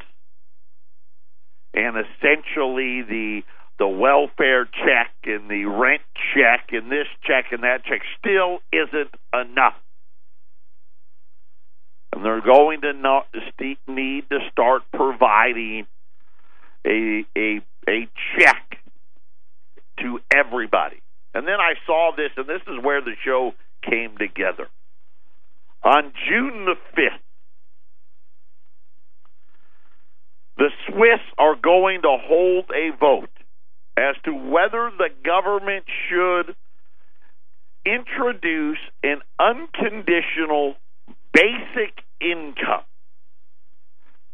and 1.74 1.96
essentially 1.96 3.02
the 3.02 3.42
the 3.78 3.88
welfare 3.88 4.64
check 4.64 5.10
and 5.24 5.50
the 5.50 5.64
rent 5.64 6.02
check 6.34 6.68
and 6.70 6.90
this 6.92 7.06
check 7.24 7.46
and 7.50 7.64
that 7.64 7.84
check 7.84 8.00
still 8.18 8.58
isn't 8.72 9.10
enough. 9.32 9.74
And 12.12 12.24
they're 12.24 12.42
going 12.42 12.82
to 12.82 12.92
not, 12.92 13.26
need 13.88 14.28
to 14.30 14.38
start 14.50 14.82
providing 14.92 15.86
a 16.86 17.24
a 17.36 17.60
a 17.88 18.08
check 18.38 18.78
to 20.00 20.20
everybody. 20.34 21.00
And 21.34 21.46
then 21.46 21.60
I 21.60 21.74
saw 21.86 22.12
this, 22.16 22.30
and 22.36 22.46
this 22.46 22.62
is 22.66 22.82
where 22.82 23.00
the 23.00 23.14
show 23.24 23.52
came 23.88 24.16
together. 24.18 24.68
On 25.82 26.12
June 26.28 26.66
the 26.66 26.76
5th, 26.96 27.18
the 30.58 30.70
Swiss 30.86 31.20
are 31.38 31.56
going 31.56 32.02
to 32.02 32.16
hold 32.20 32.70
a 32.70 32.96
vote 32.98 33.30
as 33.96 34.14
to 34.24 34.32
whether 34.32 34.90
the 34.96 35.08
government 35.24 35.84
should 36.08 36.54
introduce 37.84 38.78
an 39.02 39.20
unconditional 39.40 40.76
basic 41.32 42.02
income 42.20 42.84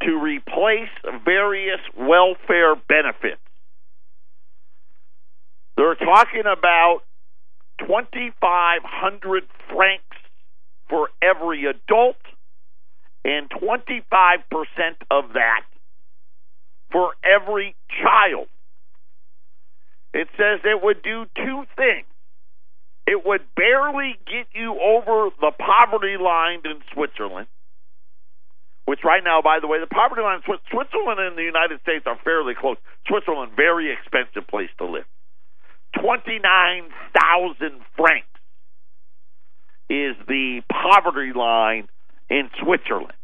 to 0.03 0.17
replace 0.17 0.89
various 1.25 1.79
welfare 1.97 2.75
benefits. 2.87 3.41
They're 5.75 5.95
talking 5.95 6.43
about 6.45 7.01
2,500 7.79 9.43
francs 9.69 10.03
for 10.89 11.09
every 11.21 11.65
adult 11.65 12.17
and 13.23 13.49
25% 13.49 13.85
of 15.11 15.33
that 15.33 15.63
for 16.91 17.11
every 17.23 17.75
child. 18.01 18.47
It 20.13 20.27
says 20.37 20.59
it 20.63 20.81
would 20.81 21.03
do 21.03 21.25
two 21.35 21.63
things. 21.75 22.07
It 23.09 23.25
would 23.25 23.41
barely 23.55 24.19
get 24.27 24.45
you 24.53 24.77
over 24.77 25.33
the 25.41 25.49
poverty 25.57 26.17
line 26.21 26.61
in 26.63 26.77
Switzerland, 26.93 27.47
which 28.85 28.99
right 29.03 29.23
now, 29.23 29.41
by 29.41 29.57
the 29.59 29.65
way, 29.65 29.79
the 29.79 29.89
poverty 29.89 30.21
line 30.21 30.41
in 30.45 30.57
Switzerland 30.69 31.19
and 31.19 31.35
the 31.35 31.41
United 31.41 31.81
States 31.81 32.05
are 32.05 32.19
fairly 32.23 32.53
close. 32.53 32.77
Switzerland, 33.07 33.53
very 33.55 33.91
expensive 33.91 34.47
place 34.47 34.69
to 34.77 34.85
live. 34.85 35.05
29,000 35.99 37.81
francs 37.97 38.27
is 39.89 40.13
the 40.27 40.61
poverty 40.69 41.33
line 41.33 41.87
in 42.29 42.47
Switzerland. 42.61 43.17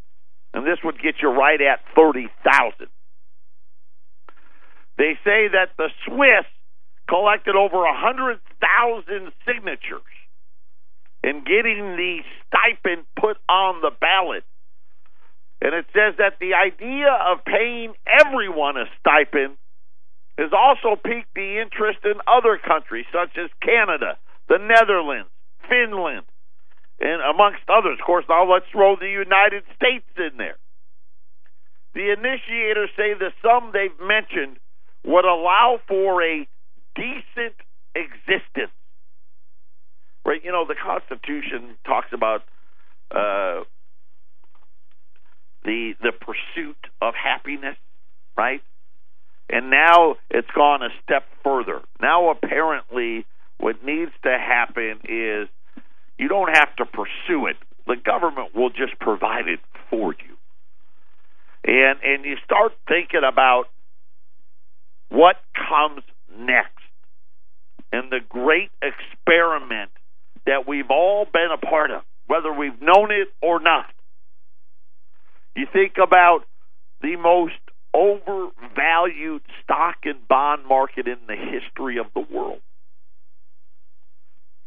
And 0.56 0.66
this 0.66 0.80
would 0.84 1.00
get 1.00 1.22
you 1.22 1.30
right 1.30 1.62
at 1.62 1.82
30,000. 1.96 2.88
They 4.98 5.14
say 5.24 5.50
that 5.54 5.78
the 5.78 5.90
Swiss 6.08 6.50
collected 7.08 7.56
over 7.56 7.86
100,000 8.62 9.32
signatures 9.46 10.02
in 11.24 11.44
getting 11.44 11.98
the 11.98 12.20
stipend 12.46 13.06
put 13.20 13.38
on 13.50 13.82
the 13.82 13.92
ballot. 14.00 14.44
And 15.62 15.74
it 15.74 15.86
says 15.94 16.16
that 16.18 16.38
the 16.40 16.54
idea 16.54 17.10
of 17.10 17.44
paying 17.46 17.94
everyone 18.06 18.78
a 18.78 18.86
stipend 19.00 19.58
has 20.38 20.52
also 20.52 21.00
piqued 21.02 21.34
the 21.34 21.62
interest 21.62 22.00
in 22.04 22.20
other 22.28 22.60
countries 22.60 23.06
such 23.12 23.38
as 23.38 23.50
Canada, 23.62 24.18
the 24.50 24.60
Netherlands, 24.60 25.30
Finland, 25.70 26.26
and 27.00 27.22
amongst 27.22 27.64
others. 27.70 27.98
Of 28.00 28.06
course, 28.06 28.26
now 28.30 28.52
let's 28.52 28.66
throw 28.72 28.96
the 28.96 29.10
United 29.10 29.64
States 29.76 30.06
in 30.18 30.38
there. 30.38 30.58
The 31.96 32.12
initiators 32.12 32.90
say 32.98 33.16
the 33.16 33.32
sum 33.42 33.72
they've 33.72 34.06
mentioned 34.06 34.60
would 35.06 35.24
allow 35.26 35.80
for 35.88 36.22
a 36.22 36.46
decent 36.96 37.56
existence. 37.96 38.72
Right? 40.26 40.44
You 40.44 40.52
know, 40.52 40.66
the 40.68 40.76
Constitution 40.76 41.76
talks 41.86 42.08
about 42.12 42.42
uh, 43.12 43.64
the 45.64 45.94
the 46.02 46.12
pursuit 46.12 46.78
of 47.02 47.14
happiness, 47.16 47.78
right? 48.38 48.62
And 49.50 49.70
now 49.70 50.16
it's 50.30 50.50
gone 50.56 50.82
a 50.82 50.90
step 51.04 51.24
further. 51.44 51.82
Now, 52.02 52.32
apparently, 52.32 53.26
what 53.60 53.84
needs 53.86 54.12
to 54.24 54.30
happen 54.30 55.00
is 55.04 55.48
you 56.18 56.28
don't 56.28 56.56
have 56.56 56.76
to 56.78 56.86
pursue 56.86 57.48
it. 57.48 57.58
The 57.86 57.96
government 57.96 58.56
will 58.56 58.72
just 58.72 59.00
provide 59.00 59.48
it 59.48 59.60
for 59.90 60.14
you. 60.14 60.36
And 61.64 62.00
and 62.04 62.26
you 62.26 62.38
start 62.44 62.74
thinking 62.88 63.22
about 63.28 63.66
what 65.10 65.36
comes 65.54 66.04
next 66.38 66.75
and 67.96 68.12
the 68.12 68.20
great 68.28 68.72
experiment 68.82 69.90
that 70.46 70.68
we've 70.68 70.92
all 70.92 71.26
been 71.26 71.50
a 71.54 71.58
part 71.58 71.92
of, 71.92 72.02
whether 72.28 72.52
we've 72.52 72.82
known 72.82 73.12
it 73.12 73.30
or 73.42 73.60
not. 73.60 73.86
You 75.56 75.66
think 75.72 75.94
about 76.02 76.46
the 77.02 77.16
most 77.16 77.54
overvalued 77.94 79.42
stock 79.64 79.96
and 80.04 80.28
bond 80.28 80.66
market 80.68 81.08
in 81.08 81.18
the 81.28 81.36
history 81.36 81.98
of 81.98 82.08
the 82.14 82.20
world. 82.20 82.60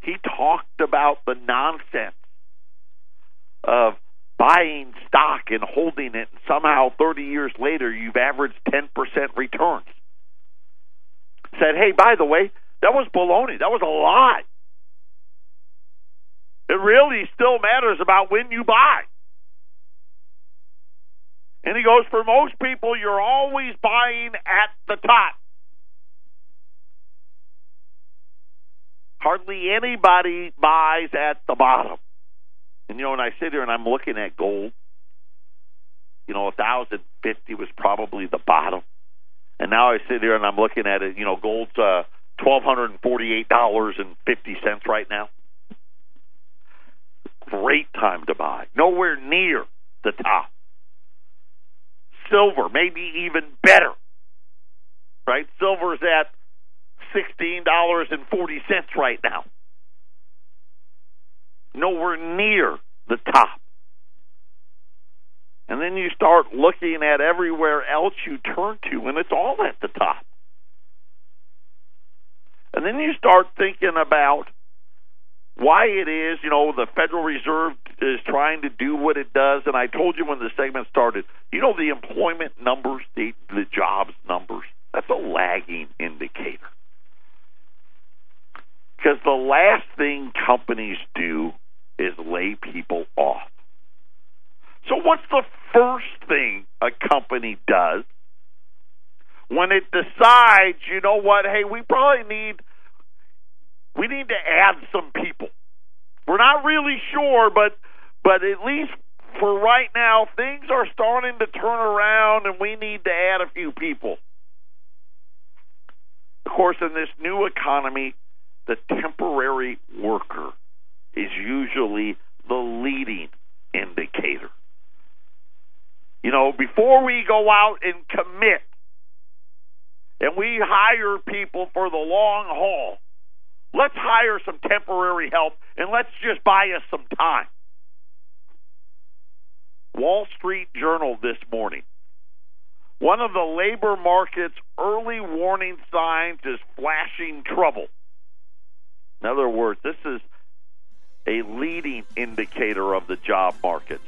He 0.00 0.16
talked 0.24 0.80
about 0.80 1.18
the 1.26 1.34
nonsense 1.34 2.14
of 3.62 3.94
buying 4.38 4.94
stock 5.06 5.42
and 5.50 5.62
holding 5.62 6.14
it, 6.14 6.28
and 6.32 6.40
somehow 6.46 6.92
30 6.96 7.24
years 7.24 7.52
later 7.58 7.92
you've 7.92 8.16
averaged 8.16 8.54
10% 8.72 8.88
returns. 9.36 9.84
Said, 11.58 11.74
hey, 11.74 11.92
by 11.92 12.14
the 12.16 12.24
way, 12.24 12.50
that 12.82 12.94
was 12.94 13.08
baloney. 13.14 13.58
That 13.58 13.70
was 13.70 13.80
a 13.82 13.86
lie. 13.86 14.42
It 16.68 16.74
really 16.74 17.28
still 17.34 17.58
matters 17.58 17.98
about 18.00 18.30
when 18.30 18.50
you 18.50 18.64
buy. 18.64 19.02
And 21.64 21.76
he 21.76 21.82
goes, 21.82 22.04
for 22.10 22.22
most 22.24 22.54
people, 22.62 22.96
you're 22.96 23.20
always 23.20 23.74
buying 23.82 24.32
at 24.34 24.70
the 24.86 24.96
top. 24.96 25.34
Hardly 29.20 29.70
anybody 29.70 30.52
buys 30.60 31.08
at 31.12 31.42
the 31.48 31.54
bottom. 31.54 31.98
And 32.88 32.98
you 32.98 33.04
know, 33.04 33.10
when 33.10 33.20
I 33.20 33.30
sit 33.40 33.52
here 33.52 33.62
and 33.62 33.70
I'm 33.70 33.84
looking 33.84 34.16
at 34.16 34.36
gold, 34.36 34.72
you 36.26 36.34
know, 36.34 36.48
a 36.48 36.52
thousand 36.52 37.00
fifty 37.22 37.54
was 37.54 37.68
probably 37.76 38.26
the 38.26 38.38
bottom. 38.46 38.82
And 39.58 39.70
now 39.70 39.90
I 39.90 39.98
sit 40.08 40.20
here 40.20 40.36
and 40.36 40.46
I'm 40.46 40.56
looking 40.56 40.86
at 40.86 41.02
it, 41.02 41.18
you 41.18 41.24
know, 41.24 41.36
gold's 41.36 41.76
uh 41.76 42.04
twelve 42.42 42.62
hundred 42.62 42.90
and 42.90 43.00
forty 43.00 43.32
eight 43.34 43.48
dollars 43.48 43.96
and 43.98 44.16
fifty 44.26 44.56
cents 44.64 44.84
right 44.86 45.06
now. 45.10 45.28
Great 47.46 47.92
time 47.94 48.24
to 48.26 48.34
buy. 48.34 48.66
Nowhere 48.76 49.18
near 49.20 49.64
the 50.04 50.12
top 50.12 50.50
silver, 52.30 52.68
maybe 52.68 53.26
even 53.26 53.42
better. 53.62 53.92
Right? 55.26 55.46
Silver's 55.58 56.00
at 56.02 56.30
$16.40 57.14 58.96
right 58.96 59.18
now. 59.22 59.44
Nowhere 61.74 62.16
near 62.36 62.78
the 63.08 63.16
top. 63.32 63.60
And 65.68 65.82
then 65.82 65.96
you 65.96 66.08
start 66.14 66.46
looking 66.54 67.00
at 67.02 67.20
everywhere 67.20 67.82
else 67.86 68.14
you 68.26 68.38
turn 68.38 68.78
to, 68.90 69.08
and 69.08 69.18
it's 69.18 69.30
all 69.30 69.56
at 69.60 69.76
the 69.82 69.88
top. 69.88 70.24
And 72.74 72.84
then 72.84 72.98
you 72.98 73.12
start 73.14 73.46
thinking 73.56 73.94
about 74.00 74.44
why 75.56 75.86
it 75.86 76.08
is, 76.08 76.38
you 76.42 76.50
know, 76.50 76.72
the 76.72 76.86
Federal 76.94 77.24
Reserve 77.24 77.72
is 78.00 78.20
trying 78.26 78.62
to 78.62 78.68
do 78.68 78.94
what 78.94 79.16
it 79.16 79.32
does. 79.32 79.62
And 79.66 79.76
I 79.76 79.86
told 79.86 80.16
you 80.16 80.24
when 80.24 80.38
the 80.38 80.50
segment 80.56 80.86
started, 80.88 81.24
you 81.52 81.60
know, 81.60 81.74
the 81.76 81.88
employment 81.88 82.52
numbers, 82.62 83.02
the, 83.16 83.32
the 83.48 83.64
jobs 83.74 84.12
numbers, 84.28 84.64
that's 84.94 85.08
a 85.10 85.14
lagging 85.14 85.88
indicator. 85.98 86.68
Because 88.96 89.18
the 89.24 89.30
last 89.30 89.84
thing 89.96 90.32
companies 90.46 90.98
do 91.14 91.52
is 91.98 92.12
lay 92.18 92.56
people 92.60 93.06
off. 93.16 93.48
So, 94.88 94.96
what's 94.96 95.22
the 95.30 95.42
first 95.72 96.28
thing 96.28 96.66
a 96.80 96.88
company 97.08 97.58
does 97.66 98.04
when 99.48 99.72
it 99.72 99.84
decides, 99.90 100.78
you 100.92 101.00
know 101.02 101.20
what, 101.20 101.44
hey, 101.44 101.64
we 101.64 101.82
probably 101.82 102.24
need 102.28 102.56
we 103.96 104.06
need 104.06 104.28
to 104.28 104.34
add 104.34 104.76
some 104.92 105.10
people. 105.12 105.48
We're 106.26 106.38
not 106.38 106.64
really 106.64 107.00
sure, 107.12 107.50
but 107.50 107.76
but 108.22 108.44
at 108.44 108.64
least 108.64 108.92
for 109.40 109.58
right 109.58 109.88
now, 109.94 110.26
things 110.36 110.64
are 110.70 110.86
starting 110.92 111.38
to 111.38 111.46
turn 111.46 111.80
around, 111.80 112.46
and 112.46 112.56
we 112.60 112.76
need 112.76 113.04
to 113.04 113.10
add 113.10 113.40
a 113.40 113.50
few 113.52 113.72
people. 113.72 114.16
Of 116.46 116.52
course, 116.52 116.76
in 116.80 116.94
this 116.94 117.08
new 117.20 117.46
economy, 117.46 118.14
the 118.66 118.76
temporary 118.88 119.78
worker 120.00 120.50
is 121.14 121.30
usually 121.36 122.16
the 122.48 122.54
leading 122.54 123.28
indicator. 123.74 124.50
You 126.22 126.30
know, 126.32 126.52
before 126.56 127.04
we 127.04 127.24
go 127.26 127.48
out 127.50 127.76
and 127.82 127.94
commit 128.08 128.62
and 130.20 130.36
we 130.36 130.60
hire 130.60 131.18
people 131.18 131.68
for 131.72 131.90
the 131.90 131.96
long 131.96 132.46
haul, 132.48 132.98
let's 133.74 133.94
hire 133.96 134.40
some 134.44 134.58
temporary 134.68 135.30
help 135.30 135.54
and 135.76 135.90
let's 135.92 136.10
just 136.22 136.42
buy 136.44 136.72
us 136.76 136.82
some 136.90 137.04
time. 137.16 137.46
Wall 139.94 140.26
Street 140.36 140.68
Journal 140.74 141.18
this 141.20 141.38
morning. 141.50 141.82
One 143.00 143.20
of 143.20 143.32
the 143.32 143.40
labor 143.40 143.96
market's 143.96 144.56
early 144.78 145.20
warning 145.20 145.76
signs 145.92 146.40
is 146.44 146.58
flashing 146.76 147.44
trouble. 147.44 147.86
In 149.20 149.28
other 149.28 149.48
words, 149.48 149.80
this 149.82 149.96
is 150.04 150.20
a 151.26 151.42
leading 151.42 152.04
indicator 152.16 152.94
of 152.94 153.06
the 153.06 153.16
job 153.16 153.54
market. 153.62 154.00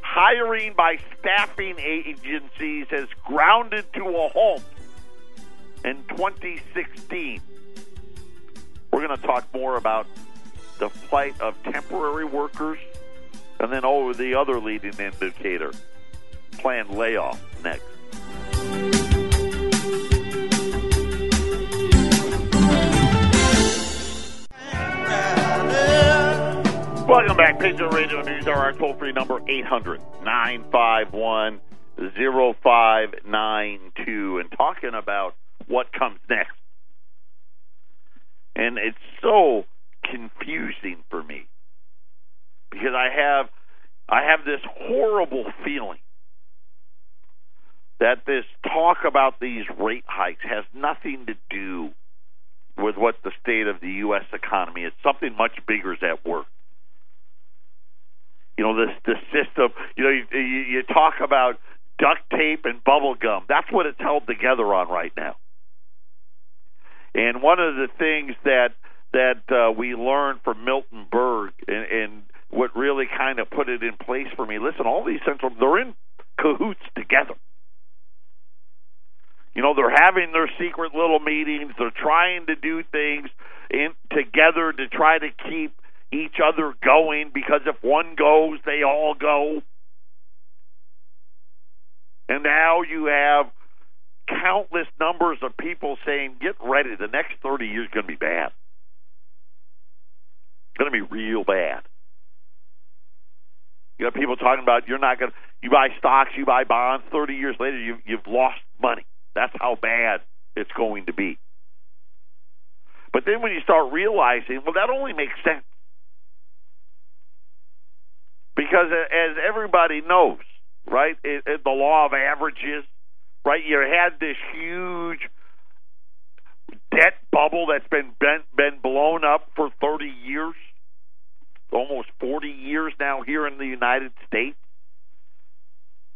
Hiring 0.00 0.74
by 0.74 0.98
staffing 1.18 1.76
agencies 1.78 2.86
has 2.90 3.08
grounded 3.26 3.92
to 3.94 4.04
a 4.04 4.28
halt 4.28 4.62
2016. 6.18 7.40
We're 8.92 9.06
going 9.06 9.16
to 9.16 9.24
talk 9.24 9.46
more 9.54 9.76
about 9.76 10.08
the 10.80 10.88
plight 10.88 11.40
of 11.40 11.54
temporary 11.62 12.24
workers 12.24 12.80
and 13.60 13.72
then 13.72 13.84
over 13.84 14.12
the 14.14 14.34
other 14.34 14.58
leading 14.58 14.98
indicator, 14.98 15.70
planned 16.54 16.90
layoff 16.90 17.40
next. 17.62 17.84
Welcome 27.06 27.36
back. 27.36 27.60
Patriot 27.60 27.90
Radio 27.90 28.22
News 28.22 28.48
Hour. 28.48 28.56
Our 28.56 28.72
toll 28.72 28.94
free 28.94 29.12
number 29.12 29.40
800 29.48 30.02
951 30.24 31.60
0592. 31.96 34.38
And 34.40 34.50
talking 34.50 34.94
about 34.94 35.36
what 35.68 35.92
comes 35.92 36.18
next. 36.28 36.52
And 38.56 38.78
it's 38.78 38.96
so 39.22 39.64
confusing 40.04 41.04
for 41.10 41.22
me 41.22 41.46
because 42.70 42.94
I 42.94 43.08
have 43.14 43.46
I 44.08 44.22
have 44.30 44.44
this 44.44 44.60
horrible 44.64 45.44
feeling 45.64 45.98
that 48.00 48.24
this 48.26 48.44
talk 48.64 48.98
about 49.06 49.40
these 49.40 49.64
rate 49.78 50.04
hikes 50.06 50.42
has 50.42 50.64
nothing 50.74 51.26
to 51.26 51.34
do 51.50 51.90
with 52.76 52.96
what 52.96 53.16
the 53.24 53.32
state 53.42 53.66
of 53.66 53.80
the 53.80 53.90
U.S. 54.06 54.24
economy 54.32 54.82
is. 54.82 54.92
Something 55.02 55.36
much 55.36 55.58
bigger 55.66 55.92
is 55.92 55.98
at 56.02 56.24
work. 56.24 56.46
You 58.56 58.64
know, 58.64 58.86
this 58.86 58.94
the 59.04 59.14
system. 59.32 59.72
You 59.96 60.04
know, 60.04 60.10
you, 60.10 60.38
you 60.38 60.82
talk 60.82 61.14
about 61.22 61.58
duct 61.98 62.20
tape 62.30 62.64
and 62.64 62.82
bubble 62.82 63.14
gum. 63.14 63.44
That's 63.48 63.70
what 63.70 63.86
it's 63.86 64.00
held 64.00 64.26
together 64.26 64.74
on 64.74 64.88
right 64.88 65.12
now. 65.16 65.36
And 67.14 67.42
one 67.42 67.58
of 67.58 67.74
the 67.74 67.88
things 67.98 68.34
that 68.44 68.70
that 69.12 69.42
uh, 69.50 69.72
we 69.72 69.94
learned 69.94 70.40
from 70.44 70.64
Milton 70.64 71.06
Berg 71.10 71.52
and, 71.66 71.86
and 71.90 72.22
what 72.50 72.76
really 72.76 73.06
kind 73.06 73.38
of 73.38 73.48
put 73.50 73.68
it 73.68 73.82
in 73.82 73.96
place 73.96 74.26
for 74.36 74.46
me. 74.46 74.58
Listen, 74.58 74.86
all 74.86 75.04
these 75.04 75.20
central 75.26 75.52
they're 75.58 75.80
in 75.80 75.94
cahoots 76.38 76.80
together. 76.96 77.34
You 79.54 79.62
know, 79.62 79.74
they're 79.74 79.90
having 79.90 80.30
their 80.32 80.48
secret 80.60 80.94
little 80.94 81.18
meetings. 81.18 81.72
They're 81.78 81.90
trying 81.90 82.46
to 82.46 82.54
do 82.54 82.82
things 82.92 83.28
in 83.70 83.88
together 84.10 84.72
to 84.72 84.88
try 84.88 85.18
to 85.18 85.28
keep 85.48 85.74
each 86.12 86.36
other 86.42 86.74
going 86.82 87.32
because 87.34 87.62
if 87.66 87.76
one 87.82 88.14
goes, 88.16 88.58
they 88.64 88.82
all 88.82 89.14
go. 89.18 89.62
And 92.28 92.42
now 92.42 92.82
you 92.82 93.06
have 93.06 93.46
countless 94.28 94.86
numbers 95.00 95.38
of 95.42 95.56
people 95.56 95.96
saying, 96.06 96.36
"Get 96.40 96.56
ready, 96.60 96.94
the 96.94 97.08
next 97.08 97.34
30 97.42 97.66
years 97.66 97.86
is 97.86 97.94
going 97.94 98.06
to 98.06 98.12
be 98.12 98.16
bad. 98.16 98.52
Going 100.78 100.90
to 100.90 100.92
be 100.92 101.02
real 101.02 101.44
bad." 101.44 101.82
You 103.98 104.06
got 104.06 104.14
people 104.14 104.36
talking 104.36 104.62
about 104.62 104.86
you're 104.86 104.98
not 104.98 105.18
going 105.18 105.32
to 105.32 105.36
you 105.60 105.70
buy 105.70 105.88
stocks, 105.98 106.30
you 106.36 106.46
buy 106.46 106.64
bonds. 106.64 107.04
Thirty 107.10 107.34
years 107.34 107.56
later, 107.58 107.78
you, 107.78 107.98
you've 108.04 108.26
lost 108.26 108.60
money. 108.80 109.04
That's 109.34 109.52
how 109.58 109.76
bad 109.80 110.20
it's 110.54 110.70
going 110.76 111.06
to 111.06 111.12
be. 111.12 111.38
But 113.12 113.24
then 113.26 113.42
when 113.42 113.52
you 113.52 113.60
start 113.62 113.92
realizing, 113.92 114.60
well, 114.64 114.74
that 114.74 114.90
only 114.90 115.12
makes 115.12 115.34
sense 115.44 115.64
because 118.54 118.86
as 118.90 119.36
everybody 119.46 120.02
knows, 120.02 120.38
right, 120.90 121.16
it, 121.24 121.44
it, 121.46 121.64
the 121.64 121.70
law 121.70 122.06
of 122.06 122.12
averages, 122.12 122.84
right? 123.48 123.64
You 123.64 123.78
had 123.80 124.20
this 124.20 124.36
huge 124.52 125.20
debt 126.90 127.14
bubble 127.32 127.66
that's 127.72 127.88
been 127.88 128.12
been, 128.20 128.44
been 128.54 128.78
blown 128.82 129.24
up 129.24 129.48
for 129.56 129.70
30 129.80 130.04
years 130.04 130.54
almost 131.72 132.08
40 132.20 132.48
years 132.48 132.92
now 133.00 133.22
here 133.22 133.46
in 133.46 133.58
the 133.58 133.66
United 133.66 134.12
States. 134.26 134.56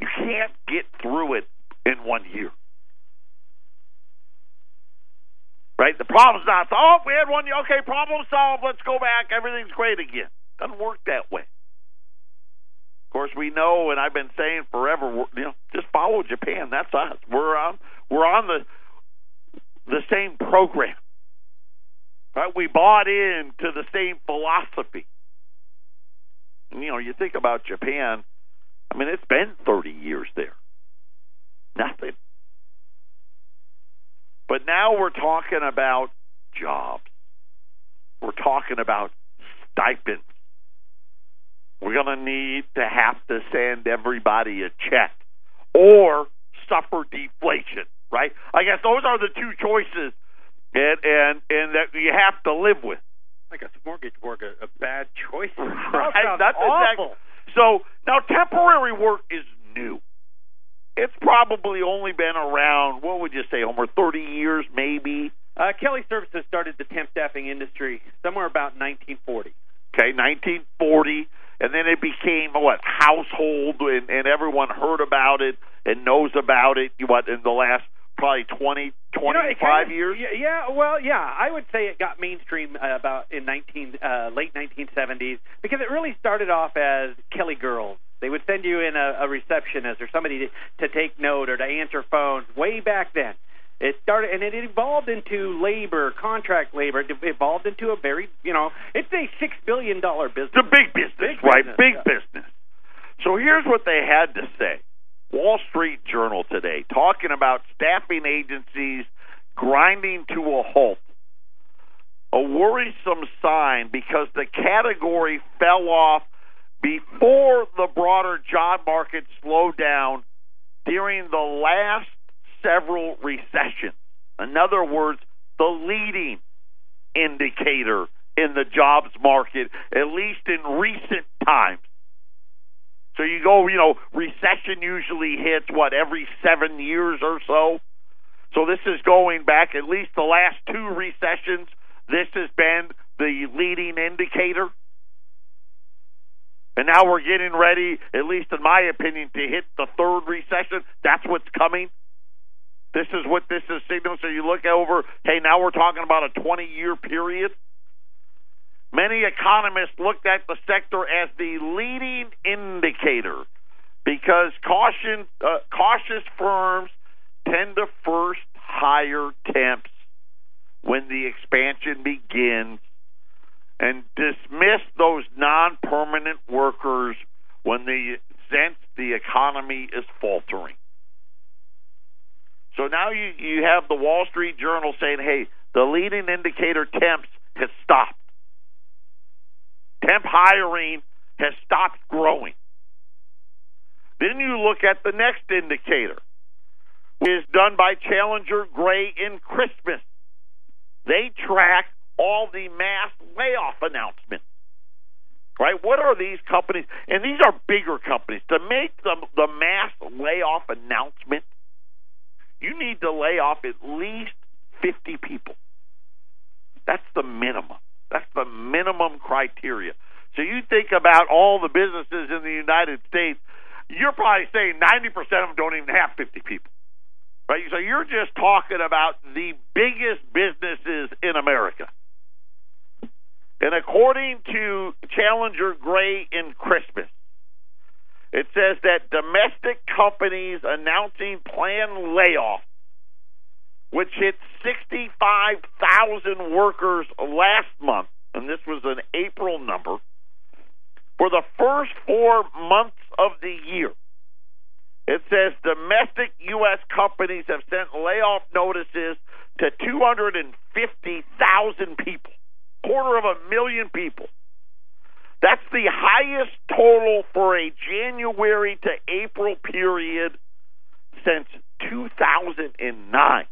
You 0.00 0.08
can't 0.18 0.52
get 0.66 0.84
through 1.00 1.38
it 1.38 1.44
in 1.86 2.04
one 2.04 2.24
year. 2.32 2.50
Right? 5.78 5.96
The 5.96 6.04
problem's 6.04 6.46
not 6.46 6.68
solved. 6.68 7.04
We 7.06 7.12
had 7.12 7.30
one 7.30 7.46
year. 7.46 7.56
Okay, 7.64 7.84
problem 7.84 8.24
solved. 8.30 8.62
Let's 8.64 8.82
go 8.84 8.98
back. 8.98 9.30
Everything's 9.34 9.72
great 9.72 9.98
again. 9.98 10.28
Doesn't 10.58 10.78
work 10.78 10.98
that 11.06 11.30
way. 11.30 11.42
Of 13.12 13.20
course, 13.20 13.30
we 13.36 13.50
know, 13.50 13.90
and 13.90 14.00
I've 14.00 14.14
been 14.14 14.30
saying 14.38 14.62
forever. 14.70 15.24
You 15.36 15.42
know, 15.42 15.52
just 15.74 15.86
follow 15.92 16.22
Japan. 16.22 16.70
That's 16.70 16.92
us. 16.94 17.18
We're 17.30 17.56
on. 17.56 17.78
We're 18.10 18.26
on 18.26 18.46
the 18.46 19.60
the 19.86 20.00
same 20.10 20.38
program. 20.38 20.96
Right? 22.34 22.50
We 22.56 22.68
bought 22.68 23.08
into 23.08 23.72
the 23.74 23.84
same 23.92 24.16
philosophy 24.24 25.06
you 26.80 26.88
know, 26.88 26.98
you 26.98 27.12
think 27.12 27.34
about 27.34 27.64
Japan. 27.64 28.24
I 28.90 28.96
mean, 28.96 29.08
it's 29.08 29.24
been 29.28 29.52
30 29.66 29.90
years 29.90 30.28
there. 30.36 30.54
Nothing. 31.76 32.12
But 34.48 34.66
now 34.66 34.98
we're 34.98 35.10
talking 35.10 35.60
about 35.62 36.08
jobs. 36.60 37.04
We're 38.20 38.32
talking 38.32 38.78
about 38.78 39.10
stipends. 39.72 40.22
We're 41.82 41.94
going 41.94 42.16
to 42.16 42.22
need 42.22 42.64
to 42.76 42.86
have 42.86 43.16
to 43.26 43.40
send 43.50 43.88
everybody 43.88 44.62
a 44.62 44.70
check 44.88 45.10
or 45.74 46.26
suffer 46.68 47.02
deflation, 47.10 47.90
right? 48.12 48.32
I 48.54 48.62
guess 48.62 48.78
those 48.82 49.02
are 49.04 49.18
the 49.18 49.28
two 49.34 49.50
choices 49.58 50.14
and 50.74 50.98
and 51.02 51.42
and 51.50 51.74
that 51.74 51.92
you 51.92 52.12
have 52.14 52.40
to 52.44 52.54
live 52.54 52.84
with. 52.84 53.00
I 53.50 53.56
guess 53.56 53.70
mortgage 53.84 54.14
work 54.22 54.40
a, 54.42 54.64
a 54.64 54.68
bad 54.78 55.08
choice. 55.30 55.50
right? 55.58 56.38
That's 56.38 56.56
awful. 56.56 57.12
Exactly. 57.12 57.54
So 57.54 57.84
now 58.06 58.20
temporary 58.20 58.92
work 58.92 59.20
is 59.30 59.44
new. 59.74 60.00
It's 60.96 61.12
probably 61.20 61.80
only 61.82 62.12
been 62.12 62.36
around. 62.36 63.02
What 63.02 63.20
would 63.20 63.32
you 63.32 63.42
say, 63.50 63.62
Homer? 63.62 63.86
Thirty 63.86 64.20
years, 64.20 64.64
maybe. 64.74 65.32
Uh, 65.56 65.72
Kelly 65.78 66.00
Services 66.08 66.44
started 66.48 66.76
the 66.78 66.84
temp 66.84 67.10
staffing 67.10 67.46
industry 67.48 68.00
somewhere 68.22 68.46
about 68.46 68.72
1940. 68.80 69.52
Okay, 69.92 70.16
1940, 70.16 71.28
and 71.62 71.72
then 71.72 71.86
it 71.86 72.00
became 72.00 72.50
what 72.54 72.80
household, 72.82 73.76
and, 73.80 74.10
and 74.10 74.26
everyone 74.26 74.68
heard 74.68 75.00
about 75.00 75.40
it 75.40 75.56
and 75.86 76.04
knows 76.04 76.32
about 76.36 76.76
it. 76.76 76.90
What 77.06 77.28
in 77.28 77.40
the 77.44 77.50
last 77.50 77.84
probably 78.18 78.44
20, 78.58 78.92
25 79.14 79.22
you 79.22 79.32
know, 79.32 79.54
kind 79.60 79.86
of, 79.86 79.94
years? 79.94 80.18
Yeah, 80.36 80.70
well, 80.70 81.00
yeah, 81.00 81.22
I 81.22 81.52
would 81.52 81.64
say 81.70 81.86
it 81.86 82.00
got 82.00 82.18
mainstream 82.20 82.76
uh, 82.76 82.96
about 82.96 83.30
in 83.30 83.44
19 83.44 83.94
uh, 84.02 84.30
late 84.34 84.52
1970s 84.54 85.38
because 85.62 85.78
it 85.80 85.90
really 85.90 86.16
started 86.18 86.50
off 86.50 86.76
as 86.76 87.14
Kelly 87.30 87.54
Girls. 87.54 87.98
They 88.20 88.28
would 88.28 88.42
send 88.46 88.64
you 88.64 88.80
in 88.80 88.96
a, 88.96 89.24
a 89.24 89.28
receptionist 89.28 90.00
or 90.00 90.08
somebody 90.12 90.40
to, 90.40 90.86
to 90.86 90.92
take 90.92 91.18
note 91.20 91.48
or 91.48 91.56
to 91.56 91.64
answer 91.64 92.04
phones 92.10 92.46
way 92.56 92.80
back 92.80 93.14
then. 93.14 93.34
It 93.82 93.96
started 94.00 94.30
and 94.30 94.44
it 94.44 94.54
evolved 94.54 95.08
into 95.08 95.60
labor, 95.60 96.12
contract 96.12 96.72
labor. 96.72 97.00
It 97.00 97.10
evolved 97.20 97.66
into 97.66 97.90
a 97.90 97.96
very, 98.00 98.28
you 98.44 98.52
know, 98.52 98.70
it's 98.94 99.12
a 99.12 99.28
six 99.40 99.54
billion 99.66 100.00
dollar 100.00 100.28
business. 100.28 100.54
It's 100.54 100.66
a 100.66 100.70
big 100.70 100.94
business, 100.94 101.18
big 101.18 101.42
right? 101.42 101.66
Business, 101.66 101.76
big 101.76 101.94
yeah. 101.98 102.06
business. 102.06 102.50
So 103.24 103.36
here's 103.36 103.66
what 103.66 103.82
they 103.84 104.06
had 104.06 104.34
to 104.34 104.46
say. 104.56 104.78
Wall 105.32 105.58
Street 105.68 105.98
Journal 106.04 106.44
today 106.48 106.84
talking 106.94 107.30
about 107.34 107.62
staffing 107.74 108.22
agencies 108.22 109.04
grinding 109.56 110.26
to 110.28 110.40
a 110.40 110.62
halt. 110.62 110.98
A 112.32 112.40
worrisome 112.40 113.26
sign 113.42 113.90
because 113.92 114.28
the 114.34 114.46
category 114.46 115.40
fell 115.58 115.88
off 115.88 116.22
before 116.82 117.66
the 117.76 117.88
broader 117.92 118.38
job 118.48 118.80
market 118.86 119.24
slowed 119.42 119.76
down 119.76 120.22
during 120.86 121.28
the 121.30 121.62
last 121.62 122.08
several 122.62 123.16
recessions. 123.22 123.94
In 124.38 124.56
other 124.56 124.84
words, 124.84 125.20
the 125.58 125.64
leading 125.64 126.38
indicator 127.14 128.06
in 128.36 128.54
the 128.54 128.64
jobs 128.64 129.10
market, 129.20 129.70
at 129.94 130.06
least 130.06 130.40
in 130.46 130.78
recent 130.78 131.26
times. 131.44 131.80
So 133.16 133.24
you 133.24 133.42
go, 133.44 133.68
you 133.68 133.76
know, 133.76 133.94
recession 134.14 134.80
usually 134.80 135.36
hits 135.36 135.66
what 135.70 135.92
every 135.92 136.26
seven 136.42 136.80
years 136.80 137.20
or 137.22 137.40
so. 137.46 137.78
So 138.54 138.66
this 138.66 138.80
is 138.86 139.00
going 139.04 139.44
back 139.44 139.74
at 139.74 139.84
least 139.84 140.10
the 140.16 140.22
last 140.22 140.56
two 140.66 140.88
recessions. 140.88 141.68
This 142.08 142.28
has 142.34 142.48
been 142.56 142.88
the 143.18 143.46
leading 143.54 143.96
indicator. 143.98 144.68
And 146.76 146.86
now 146.86 147.04
we're 147.04 147.20
getting 147.20 147.52
ready, 147.52 147.98
at 148.14 148.24
least 148.24 148.48
in 148.50 148.62
my 148.62 148.80
opinion, 148.80 149.30
to 149.34 149.40
hit 149.40 149.64
the 149.76 149.86
third 149.96 150.22
recession. 150.26 150.80
That's 151.04 151.22
what's 151.26 151.48
coming. 151.56 151.90
This 152.94 153.06
is 153.12 153.24
what 153.26 153.44
this 153.48 153.62
is 153.70 153.80
signaling. 153.88 154.18
So 154.20 154.28
you 154.28 154.46
look 154.46 154.64
over, 154.66 155.04
hey, 155.24 155.40
now 155.42 155.60
we're 155.60 155.70
talking 155.70 156.02
about 156.02 156.24
a 156.24 156.40
20 156.40 156.64
year 156.64 156.96
period. 156.96 157.52
Many 158.92 159.22
economists 159.24 159.98
looked 159.98 160.26
at 160.26 160.46
the 160.46 160.56
sector 160.66 161.08
as 161.08 161.30
the 161.38 161.58
leading 161.62 162.30
indicator 162.44 163.44
because 164.04 164.52
caution, 164.62 165.26
uh, 165.40 165.58
cautious 165.72 166.24
firms 166.38 166.90
tend 167.48 167.76
to 167.76 167.86
first 168.04 168.40
hire 168.54 169.30
temps 169.52 169.90
when 170.82 171.08
the 171.08 171.26
expansion 171.26 172.02
begins 172.02 172.80
and 173.80 174.04
dismiss 174.14 174.82
those 174.98 175.24
non 175.36 175.78
permanent 175.82 176.38
workers 176.50 177.16
when 177.62 177.86
they 177.86 178.16
sense 178.50 178.76
the 178.96 179.14
economy 179.14 179.88
is 179.96 180.04
faltering. 180.20 180.74
So 182.76 182.86
now 182.86 183.10
you, 183.10 183.32
you 183.38 183.62
have 183.64 183.88
the 183.88 183.94
Wall 183.94 184.26
Street 184.30 184.58
Journal 184.58 184.94
saying, 185.00 185.18
hey, 185.20 185.46
the 185.74 185.82
leading 185.82 186.28
indicator 186.28 186.86
temps 186.86 187.28
has 187.56 187.68
stopped. 187.84 188.18
Temp 190.06 190.24
hiring 190.24 191.02
has 191.38 191.52
stopped 191.64 191.98
growing. 192.08 192.54
Then 194.20 194.38
you 194.38 194.58
look 194.58 194.84
at 194.84 195.02
the 195.04 195.12
next 195.16 195.42
indicator, 195.50 196.18
which 197.18 197.30
is 197.30 197.44
done 197.52 197.76
by 197.76 197.94
Challenger 197.94 198.66
Gray 198.72 199.12
and 199.18 199.40
Christmas. 199.42 200.00
They 201.06 201.30
track 201.46 201.86
all 202.18 202.48
the 202.52 202.68
mass 202.68 203.10
layoff 203.36 203.74
announcements. 203.82 204.44
Right? 205.60 205.76
What 205.82 205.98
are 205.98 206.16
these 206.16 206.38
companies? 206.48 206.86
And 207.08 207.22
these 207.22 207.38
are 207.44 207.54
bigger 207.68 207.98
companies. 207.98 208.42
To 208.48 208.58
make 208.58 208.96
the, 209.02 209.16
the 209.36 209.46
mass 209.46 209.92
layoff 210.18 210.62
announcement, 210.68 211.44
you 212.62 212.78
need 212.78 213.00
to 213.00 213.10
lay 213.10 213.42
off 213.42 213.58
at 213.64 213.76
least 213.82 214.32
50 214.82 215.18
people. 215.18 215.54
That's 216.86 217.04
the 217.14 217.22
minimum. 217.22 217.78
That's 218.10 218.28
the 218.34 218.44
minimum 218.44 219.18
criteria. 219.18 219.92
So 220.36 220.42
you 220.42 220.60
think 220.68 220.88
about 220.96 221.28
all 221.28 221.60
the 221.60 221.68
businesses 221.68 222.30
in 222.30 222.42
the 222.42 222.54
United 222.54 223.00
States, 223.08 223.38
you're 223.88 224.12
probably 224.12 224.48
saying 224.52 224.80
90% 224.80 225.10
of 225.42 225.52
them 225.52 225.56
don't 225.56 225.76
even 225.76 225.94
have 225.94 226.10
50 226.16 226.40
people. 226.46 226.70
Right? 227.48 227.64
So 227.70 227.76
you're 227.76 228.04
just 228.04 228.34
talking 228.36 228.78
about 228.84 229.20
the 229.34 229.52
biggest 229.74 230.24
businesses 230.32 231.10
in 231.22 231.36
America. 231.36 231.88
And 233.60 233.74
according 233.74 234.38
to 234.50 234.92
Challenger 235.14 235.74
Gray 235.78 236.26
and 236.32 236.56
Christmas, 236.56 237.06
it 238.32 238.46
says 238.54 238.78
that 238.82 239.10
domestic 239.10 239.84
companies 239.86 240.60
announcing 240.64 241.40
planned 241.44 242.16
layoffs 242.16 242.64
which 243.92 244.08
hit 244.18 244.34
65,000 244.64 246.56
workers 246.56 247.06
last 247.20 247.68
month, 247.80 248.08
and 248.32 248.48
this 248.48 248.58
was 248.66 248.80
an 248.84 249.02
April 249.14 249.58
number, 249.58 249.98
for 251.18 251.28
the 251.28 251.42
first 251.58 251.92
four 252.06 252.44
months 252.58 252.96
of 253.18 253.32
the 253.42 253.54
year. 253.68 253.92
It 255.06 255.20
says 255.28 255.52
domestic 255.62 256.32
U.S. 256.48 256.78
companies 256.88 257.44
have 257.48 257.60
sent 257.68 257.94
layoff 257.94 258.40
notices 258.54 259.18
to 259.58 259.70
250,000 259.84 261.96
people, 261.98 262.32
quarter 262.86 263.18
of 263.18 263.24
a 263.24 263.36
million 263.50 263.90
people. 263.94 264.26
That's 265.42 265.62
the 265.72 265.90
highest 265.90 266.52
total 266.70 267.24
for 267.34 267.58
a 267.58 267.72
January 267.90 268.78
to 268.82 268.90
April 269.12 269.56
period 269.56 270.38
since 271.24 271.48
2009. 271.90 273.44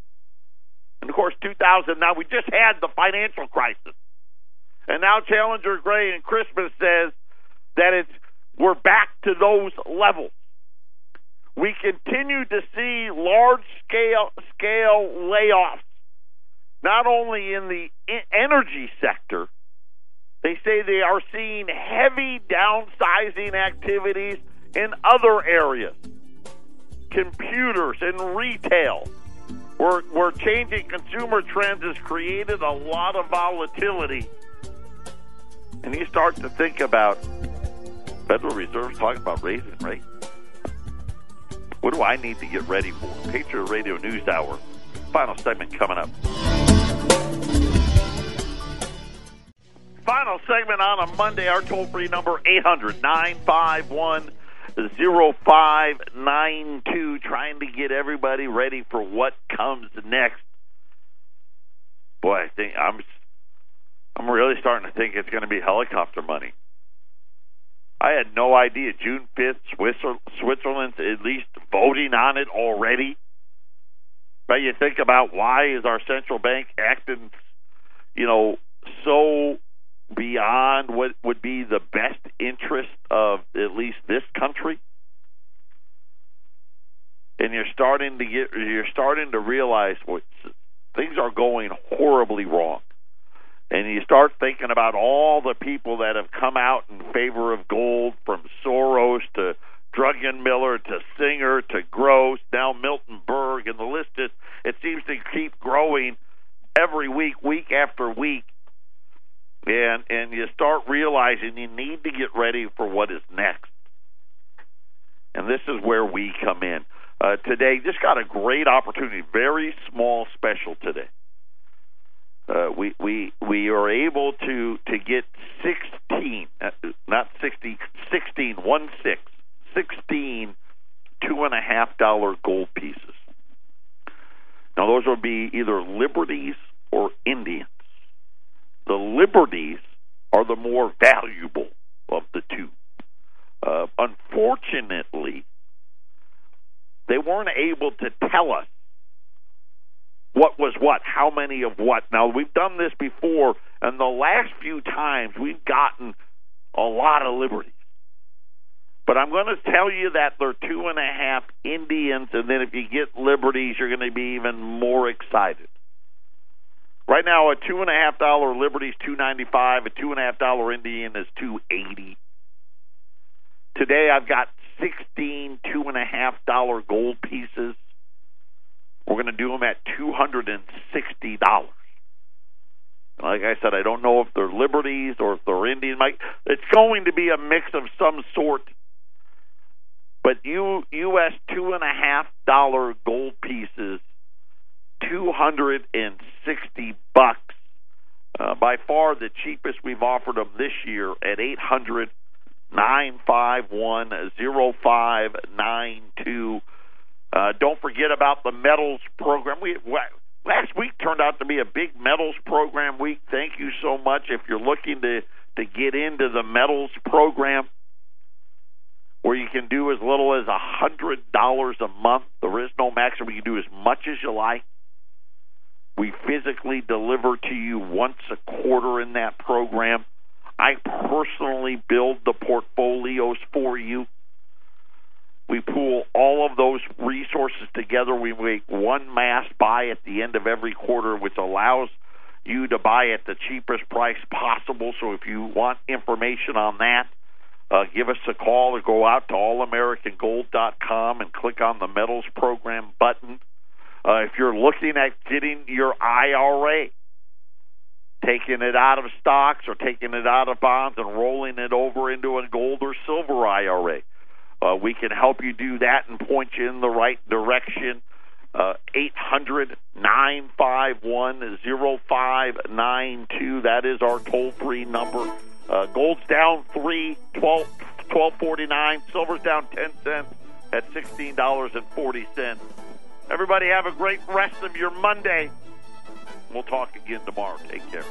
And 1.03 1.11
of 1.11 1.17
course, 1.17 1.35
2009, 1.43 2.15
we 2.17 2.25
just 2.25 2.49
had 2.53 2.81
the 2.81 2.89
financial 2.95 3.49
crisis. 3.49 3.95
And 4.87 5.01
now 5.01 5.19
Challenger 5.27 5.79
Gray 5.83 6.15
and 6.15 6.23
Christmas 6.23 6.71
says 6.79 7.13
that 7.77 7.93
it's 7.93 8.11
we're 8.57 8.75
back 8.75 9.09
to 9.25 9.33
those 9.39 9.73
levels. 9.87 10.33
We 11.57 11.75
continue 11.81 12.45
to 12.45 12.61
see 12.75 13.09
large 13.11 13.65
scale 13.85 14.31
scale 14.55 15.09
layoffs, 15.27 15.87
not 16.83 17.07
only 17.07 17.55
in 17.55 17.69
the 17.69 17.89
energy 18.33 18.91
sector. 19.01 19.49
They 20.43 20.59
say 20.65 20.83
they 20.83 21.03
are 21.03 21.21
seeing 21.33 21.69
heavy 21.69 22.41
downsizing 22.49 23.55
activities 23.55 24.39
in 24.75 24.95
other 25.05 25.45
areas, 25.45 25.95
computers 27.11 27.99
and 28.01 28.37
retail 28.37 29.07
we're, 29.81 30.03
we're 30.13 30.33
changing 30.33 30.89
consumer 30.89 31.41
trends 31.41 31.83
has 31.83 31.97
created 32.05 32.61
a 32.61 32.71
lot 32.71 33.17
of 33.17 33.31
volatility. 33.31 34.29
And 35.83 35.95
you 35.95 36.05
start 36.05 36.37
to 36.37 36.51
think 36.51 36.81
about 36.81 37.17
Federal 38.29 38.55
Reserve 38.55 38.99
talking 38.99 39.23
about 39.23 39.43
raising 39.43 39.75
rates. 39.81 40.05
What 41.81 41.95
do 41.95 42.03
I 42.03 42.17
need 42.17 42.39
to 42.41 42.47
get 42.47 42.69
ready 42.69 42.91
for? 42.91 43.09
Patriot 43.31 43.71
Radio 43.71 43.97
News 43.97 44.29
Hour. 44.29 44.59
Final 45.13 45.39
segment 45.39 45.73
coming 45.79 45.97
up. 45.97 46.11
Final 50.05 50.39
segment 50.47 50.81
on 50.81 51.09
a 51.09 51.17
Monday. 51.17 51.49
Our 51.49 51.63
toll 51.63 51.87
free 51.87 52.07
number 52.09 52.41
800 52.47 53.03
951 53.03 54.31
0592, 54.75 57.19
trying 57.19 57.61
to 57.61 57.67
get 57.67 57.93
everybody 57.93 58.47
ready 58.47 58.85
for 58.91 59.03
what 59.03 59.35
comes 59.55 59.91
next. 60.05 60.41
Boy, 62.23 62.45
I 62.45 62.49
think 62.55 62.75
I'm 62.79 63.01
I'm 64.17 64.29
really 64.29 64.55
starting 64.61 64.91
to 64.91 64.97
think 64.97 65.15
it's 65.15 65.31
going 65.31 65.43
to 65.43 65.49
be 65.49 65.61
helicopter 65.61 66.23
money. 66.23 66.53
I 68.01 68.13
had 68.13 68.35
no 68.35 68.55
idea 68.55 68.93
June 68.93 69.29
5th, 69.37 69.61
Switzerland's 70.41 70.97
at 70.99 71.25
least 71.25 71.47
voting 71.71 72.15
on 72.15 72.39
it 72.39 72.49
already. 72.49 73.17
But 74.49 74.57
you 74.57 74.73
think 74.79 74.99
about 74.99 75.35
why 75.35 75.77
is 75.77 75.85
our 75.85 76.01
central 76.07 76.39
bank 76.39 76.69
acting, 76.79 77.31
you 78.15 78.27
know, 78.27 78.57
so 79.05 79.59
beyond 80.15 80.91
what 80.91 81.13
would 81.25 81.41
be 81.41 81.65
the 81.65 81.81
best 81.93 82.21
interest 82.39 82.91
of 83.11 83.41
at 83.55 83.77
least 83.77 83.99
this 84.09 84.23
country? 84.39 84.79
And 87.39 87.53
you're 87.55 87.65
starting 87.73 88.19
to 88.19 88.25
get 88.25 88.49
you're 88.55 88.89
starting 88.93 89.33
to 89.33 89.39
realize 89.39 89.97
what 90.05 90.23
things 90.95 91.17
are 91.19 91.31
going 91.31 91.71
horribly 91.89 92.45
wrong. 92.45 92.81
And 93.71 93.87
you 93.87 94.03
start 94.03 94.33
thinking 94.41 94.71
about 94.71 94.95
all 94.95 95.41
the 95.41 95.55
people 95.55 95.99
that 95.99 96.17
have 96.17 96.31
come 96.33 96.57
out 96.57 96.85
in 96.91 97.01
favor 97.13 97.53
of 97.53 97.69
gold 97.69 98.15
from 98.27 98.43
Soros 98.65 99.21
to 99.37 99.55
Druckenmiller 99.97 100.83
to 100.85 100.99
Singer 101.17 101.63
to 101.63 101.83
Gross, 101.91 102.41
now 102.53 102.73
Milton 102.73 103.21
Berg, 103.27 103.69
and 103.69 103.79
the 103.79 103.85
list 103.85 104.11
is, 104.19 104.31
it 104.65 104.75
seems 104.83 105.03
to 105.05 105.17
keep 105.33 105.59
growing 105.61 106.17
every 106.79 107.09
week, 107.09 107.43
week 107.43 107.71
after 107.73 108.11
week 108.11 108.45
and 109.67 110.05
and 110.09 110.33
you 110.33 110.47
start 110.55 110.83
realizing 110.89 111.57
you 111.57 111.69
need 111.69 112.03
to 112.05 112.11
get 112.11 112.29
ready 112.35 112.67
for 112.77 112.89
what 112.89 113.11
is 113.11 113.23
next. 113.35 113.71
And 115.35 115.49
this 115.49 115.61
is 115.69 115.83
where 115.83 116.05
we 116.05 116.33
come 116.43 116.63
in. 116.63 116.81
Uh, 117.21 117.37
today, 117.37 117.79
just 117.85 118.01
got 118.01 118.19
a 118.19 118.25
great 118.25 118.67
opportunity, 118.67 119.23
very 119.33 119.75
small 119.91 120.27
special 120.35 120.75
today. 120.83 121.09
Uh, 122.49 122.71
we 122.77 122.95
we 122.99 123.33
we 123.47 123.69
are 123.69 123.89
able 123.89 124.33
to 124.33 124.79
to 124.89 124.99
get 124.99 125.25
16, 125.63 126.49
uh, 126.61 126.71
not 127.07 127.29
60, 127.41 127.79
16, 128.11 128.57
one 128.57 128.89
six, 129.05 129.21
16 129.75 130.57
two 131.27 131.45
and 131.45 131.55
a 131.55 131.61
half 131.61 131.97
dollar 131.99 132.35
gold 132.45 132.69
pieces. 132.75 133.15
Now 134.77 134.87
those 134.87 135.07
will 135.07 135.17
be 135.17 135.51
either 135.53 135.83
liberties 135.83 136.55
or 136.91 137.11
Indians. 137.27 137.69
The 138.87 138.95
liberties 138.95 139.79
are 140.33 140.45
the 140.45 140.57
more 140.57 140.93
valuable 141.01 141.69
of 142.09 142.23
the 142.35 142.43
two. 142.51 142.69
Uh, 143.67 143.87
unfortunately, 143.99 145.45
they 147.09 147.19
weren't 147.19 147.51
able 147.57 147.91
to 147.91 148.11
tell 148.31 148.53
us 148.53 148.67
what 150.33 150.59
was 150.59 150.75
what, 150.81 151.01
how 151.05 151.31
many 151.31 151.63
of 151.63 151.73
what. 151.79 152.05
Now, 152.13 152.29
we've 152.29 152.53
done 152.55 152.79
this 152.79 152.93
before, 152.99 153.55
and 153.83 153.99
the 153.99 154.05
last 154.05 154.51
few 154.63 154.81
times 154.81 155.35
we've 155.41 155.65
gotten 155.65 156.15
a 156.77 156.83
lot 156.83 157.27
of 157.27 157.39
liberties. 157.39 157.73
But 159.07 159.19
I'm 159.19 159.31
going 159.31 159.47
to 159.47 159.71
tell 159.71 159.91
you 159.91 160.11
that 160.11 160.35
they're 160.39 160.53
two 160.53 160.87
and 160.87 160.99
a 160.99 161.03
half 161.03 161.43
Indians, 161.65 162.29
and 162.33 162.49
then 162.49 162.61
if 162.63 162.73
you 162.73 162.83
get 162.83 163.21
Liberties, 163.21 163.75
you're 163.79 163.89
going 163.89 164.09
to 164.09 164.15
be 164.15 164.37
even 164.39 164.61
more 164.63 165.09
excited. 165.09 165.67
Right 167.11 167.25
now, 167.25 167.51
a 167.51 167.57
two 167.57 167.81
and 167.81 167.91
a 167.91 167.93
half 167.93 168.21
dollar 168.21 168.55
Liberty 168.55 168.91
is 168.91 168.95
two 169.05 169.17
ninety 169.17 169.45
five. 169.45 169.85
A 169.85 169.91
two 169.91 170.13
and 170.13 170.21
a 170.21 170.23
half 170.23 170.39
dollar 170.39 170.73
Indian 170.73 171.17
is 171.17 171.27
two 171.41 171.59
eighty. 171.69 172.17
Today, 173.77 174.11
I've 174.15 174.29
got 174.29 174.47
sixteen 174.79 175.59
two 175.73 175.83
and 175.89 175.97
a 175.97 176.05
half 176.05 176.35
dollar 176.47 176.83
gold 176.89 177.17
pieces. 177.21 177.75
We're 179.09 179.17
going 179.17 179.27
to 179.27 179.33
do 179.33 179.49
them 179.49 179.65
at 179.65 179.79
two 179.99 180.13
hundred 180.13 180.49
and 180.49 180.63
sixty 180.95 181.37
dollars. 181.37 181.71
Like 183.21 183.41
I 183.43 183.55
said, 183.61 183.75
I 183.75 183.83
don't 183.83 184.03
know 184.03 184.21
if 184.21 184.29
they're 184.37 184.53
Liberties 184.53 185.17
or 185.19 185.35
if 185.35 185.41
they're 185.45 185.67
Indian. 185.67 185.99
It's 186.47 186.63
going 186.73 187.07
to 187.07 187.13
be 187.13 187.31
a 187.31 187.37
mix 187.37 187.67
of 187.75 187.83
some 187.99 188.23
sort. 188.37 188.63
But 190.23 190.37
U.S. 190.45 191.33
two 191.53 191.73
and 191.73 191.83
a 191.83 191.93
half 191.93 192.27
dollar 192.47 192.95
gold 193.05 193.33
pieces 193.43 193.99
two 195.09 195.33
hundred 195.35 195.83
and 195.95 196.17
sixty 196.45 196.95
bucks. 197.15 197.41
Uh, 198.39 198.55
by 198.55 198.77
far 198.87 199.15
the 199.15 199.29
cheapest 199.45 199.79
we've 199.85 200.03
offered 200.03 200.37
them 200.37 200.51
this 200.57 200.73
year 200.87 201.13
at 201.23 201.41
eight 201.41 201.59
hundred 201.59 202.11
nine 202.73 203.19
five 203.27 203.65
one 203.71 204.11
zero 204.39 204.73
five 204.83 205.31
nine 205.57 206.03
two. 206.25 206.61
Uh, 207.33 207.53
don't 207.59 207.81
forget 207.81 208.11
about 208.15 208.43
the 208.43 208.53
metals 208.53 209.01
program. 209.19 209.59
We 209.61 209.77
last 210.45 210.77
week 210.77 210.93
turned 211.03 211.21
out 211.21 211.39
to 211.39 211.45
be 211.45 211.59
a 211.59 211.65
big 211.65 212.01
metals 212.01 212.35
program 212.47 212.99
week. 212.99 213.21
Thank 213.31 213.55
you 213.59 213.71
so 213.83 213.99
much. 213.99 214.23
If 214.31 214.43
you're 214.49 214.61
looking 214.61 215.01
to 215.03 215.21
to 215.57 215.65
get 215.65 215.95
into 215.95 216.29
the 216.29 216.43
metals 216.43 216.91
program, 217.05 217.69
where 219.23 219.37
you 219.37 219.49
can 219.53 219.69
do 219.69 219.93
as 219.93 219.99
little 220.01 220.41
as 220.41 220.49
a 220.49 220.59
hundred 220.59 221.19
dollars 221.33 221.77
a 221.81 221.89
month, 221.89 222.25
there 222.41 222.65
is 222.65 222.71
no 222.79 222.91
maximum. 222.91 223.35
You 223.35 223.43
can 223.43 223.53
do 223.53 223.59
as 223.59 223.65
much 223.85 224.07
as 224.09 224.17
you 224.23 224.33
like. 224.33 224.63
We 225.97 226.13
physically 226.27 226.83
deliver 226.87 227.37
to 227.37 227.55
you 227.55 227.79
once 227.79 228.17
a 228.31 228.37
quarter 228.51 229.01
in 229.01 229.15
that 229.15 229.39
program. 229.39 230.05
I 230.59 230.75
personally 231.09 231.83
build 231.89 232.19
the 232.25 232.33
portfolios 232.33 233.39
for 233.53 233.79
you. 233.79 234.07
We 235.49 235.61
pool 235.61 236.05
all 236.15 236.47
of 236.49 236.57
those 236.57 236.81
resources 236.99 237.67
together. 237.75 238.15
We 238.15 238.33
make 238.33 238.63
one 238.69 239.13
mass 239.13 239.47
buy 239.59 239.89
at 239.89 239.99
the 240.05 240.23
end 240.23 240.37
of 240.37 240.47
every 240.47 240.75
quarter, 240.75 241.17
which 241.17 241.37
allows 241.39 241.89
you 242.45 242.69
to 242.69 242.79
buy 242.79 243.11
at 243.11 243.27
the 243.27 243.35
cheapest 243.49 243.89
price 243.91 244.17
possible. 244.31 244.93
So 245.01 245.13
if 245.13 245.23
you 245.27 245.43
want 245.43 245.79
information 245.89 246.57
on 246.57 246.79
that, 246.79 247.09
uh, 247.71 247.85
give 247.95 248.09
us 248.09 248.17
a 248.29 248.35
call 248.35 248.77
or 248.77 248.83
go 248.83 249.07
out 249.07 249.29
to 249.29 249.35
allamericangold.com 249.35 251.21
and 251.21 251.33
click 251.33 251.61
on 251.61 251.79
the 251.79 251.89
metals 251.89 252.25
program 252.37 252.93
button. 252.99 253.41
Uh, 254.05 254.23
if 254.25 254.33
you're 254.39 254.57
looking 254.57 254.95
at 254.97 255.13
getting 255.29 255.65
your 255.67 255.95
IRA, 256.01 256.89
taking 258.25 258.63
it 258.63 258.77
out 258.77 258.99
of 258.99 259.05
stocks 259.21 259.67
or 259.69 259.75
taking 259.75 260.15
it 260.15 260.27
out 260.27 260.49
of 260.49 260.61
bonds 260.61 260.97
and 260.99 261.07
rolling 261.07 261.59
it 261.59 261.73
over 261.73 262.11
into 262.11 262.39
a 262.39 262.49
gold 262.49 262.79
or 262.83 262.95
silver 263.07 263.47
IRA, 263.47 264.01
uh, 264.63 264.77
we 264.77 264.95
can 264.95 265.11
help 265.11 265.43
you 265.43 265.53
do 265.53 265.79
that 265.79 266.09
and 266.09 266.19
point 266.21 266.51
you 266.59 266.69
in 266.69 266.81
the 266.81 266.89
right 266.89 267.19
direction. 267.29 268.03
Uh, 268.53 268.75
eight 268.95 269.13
hundred 269.15 269.77
nine 269.95 270.51
five 270.59 270.97
one 271.03 271.59
zero 271.63 272.01
five 272.09 272.57
nine 272.69 273.27
two. 273.39 273.61
That 273.61 273.85
is 273.85 274.03
our 274.03 274.19
toll 274.19 274.51
free 274.51 274.85
number. 274.85 275.33
Uh, 275.69 275.87
gold's 275.87 276.27
down 276.27 276.65
three 276.75 277.17
twelve 277.35 277.69
twelve 278.09 278.35
forty 278.41 278.67
nine. 278.67 279.03
Silver's 279.13 279.41
down 279.43 279.67
ten 279.69 279.91
cents 280.03 280.35
at 280.73 280.93
sixteen 280.93 281.37
dollars 281.37 281.71
and 281.75 281.85
forty 281.91 282.27
cents. 282.35 282.61
Everybody 283.31 283.67
have 283.69 283.87
a 283.87 283.93
great 283.93 284.21
rest 284.29 284.61
of 284.63 284.77
your 284.77 284.91
Monday. 284.91 285.51
We'll 286.53 286.65
talk 286.65 286.97
again 286.97 287.21
tomorrow. 287.25 287.59
Take 287.69 287.83
care. 287.91 288.05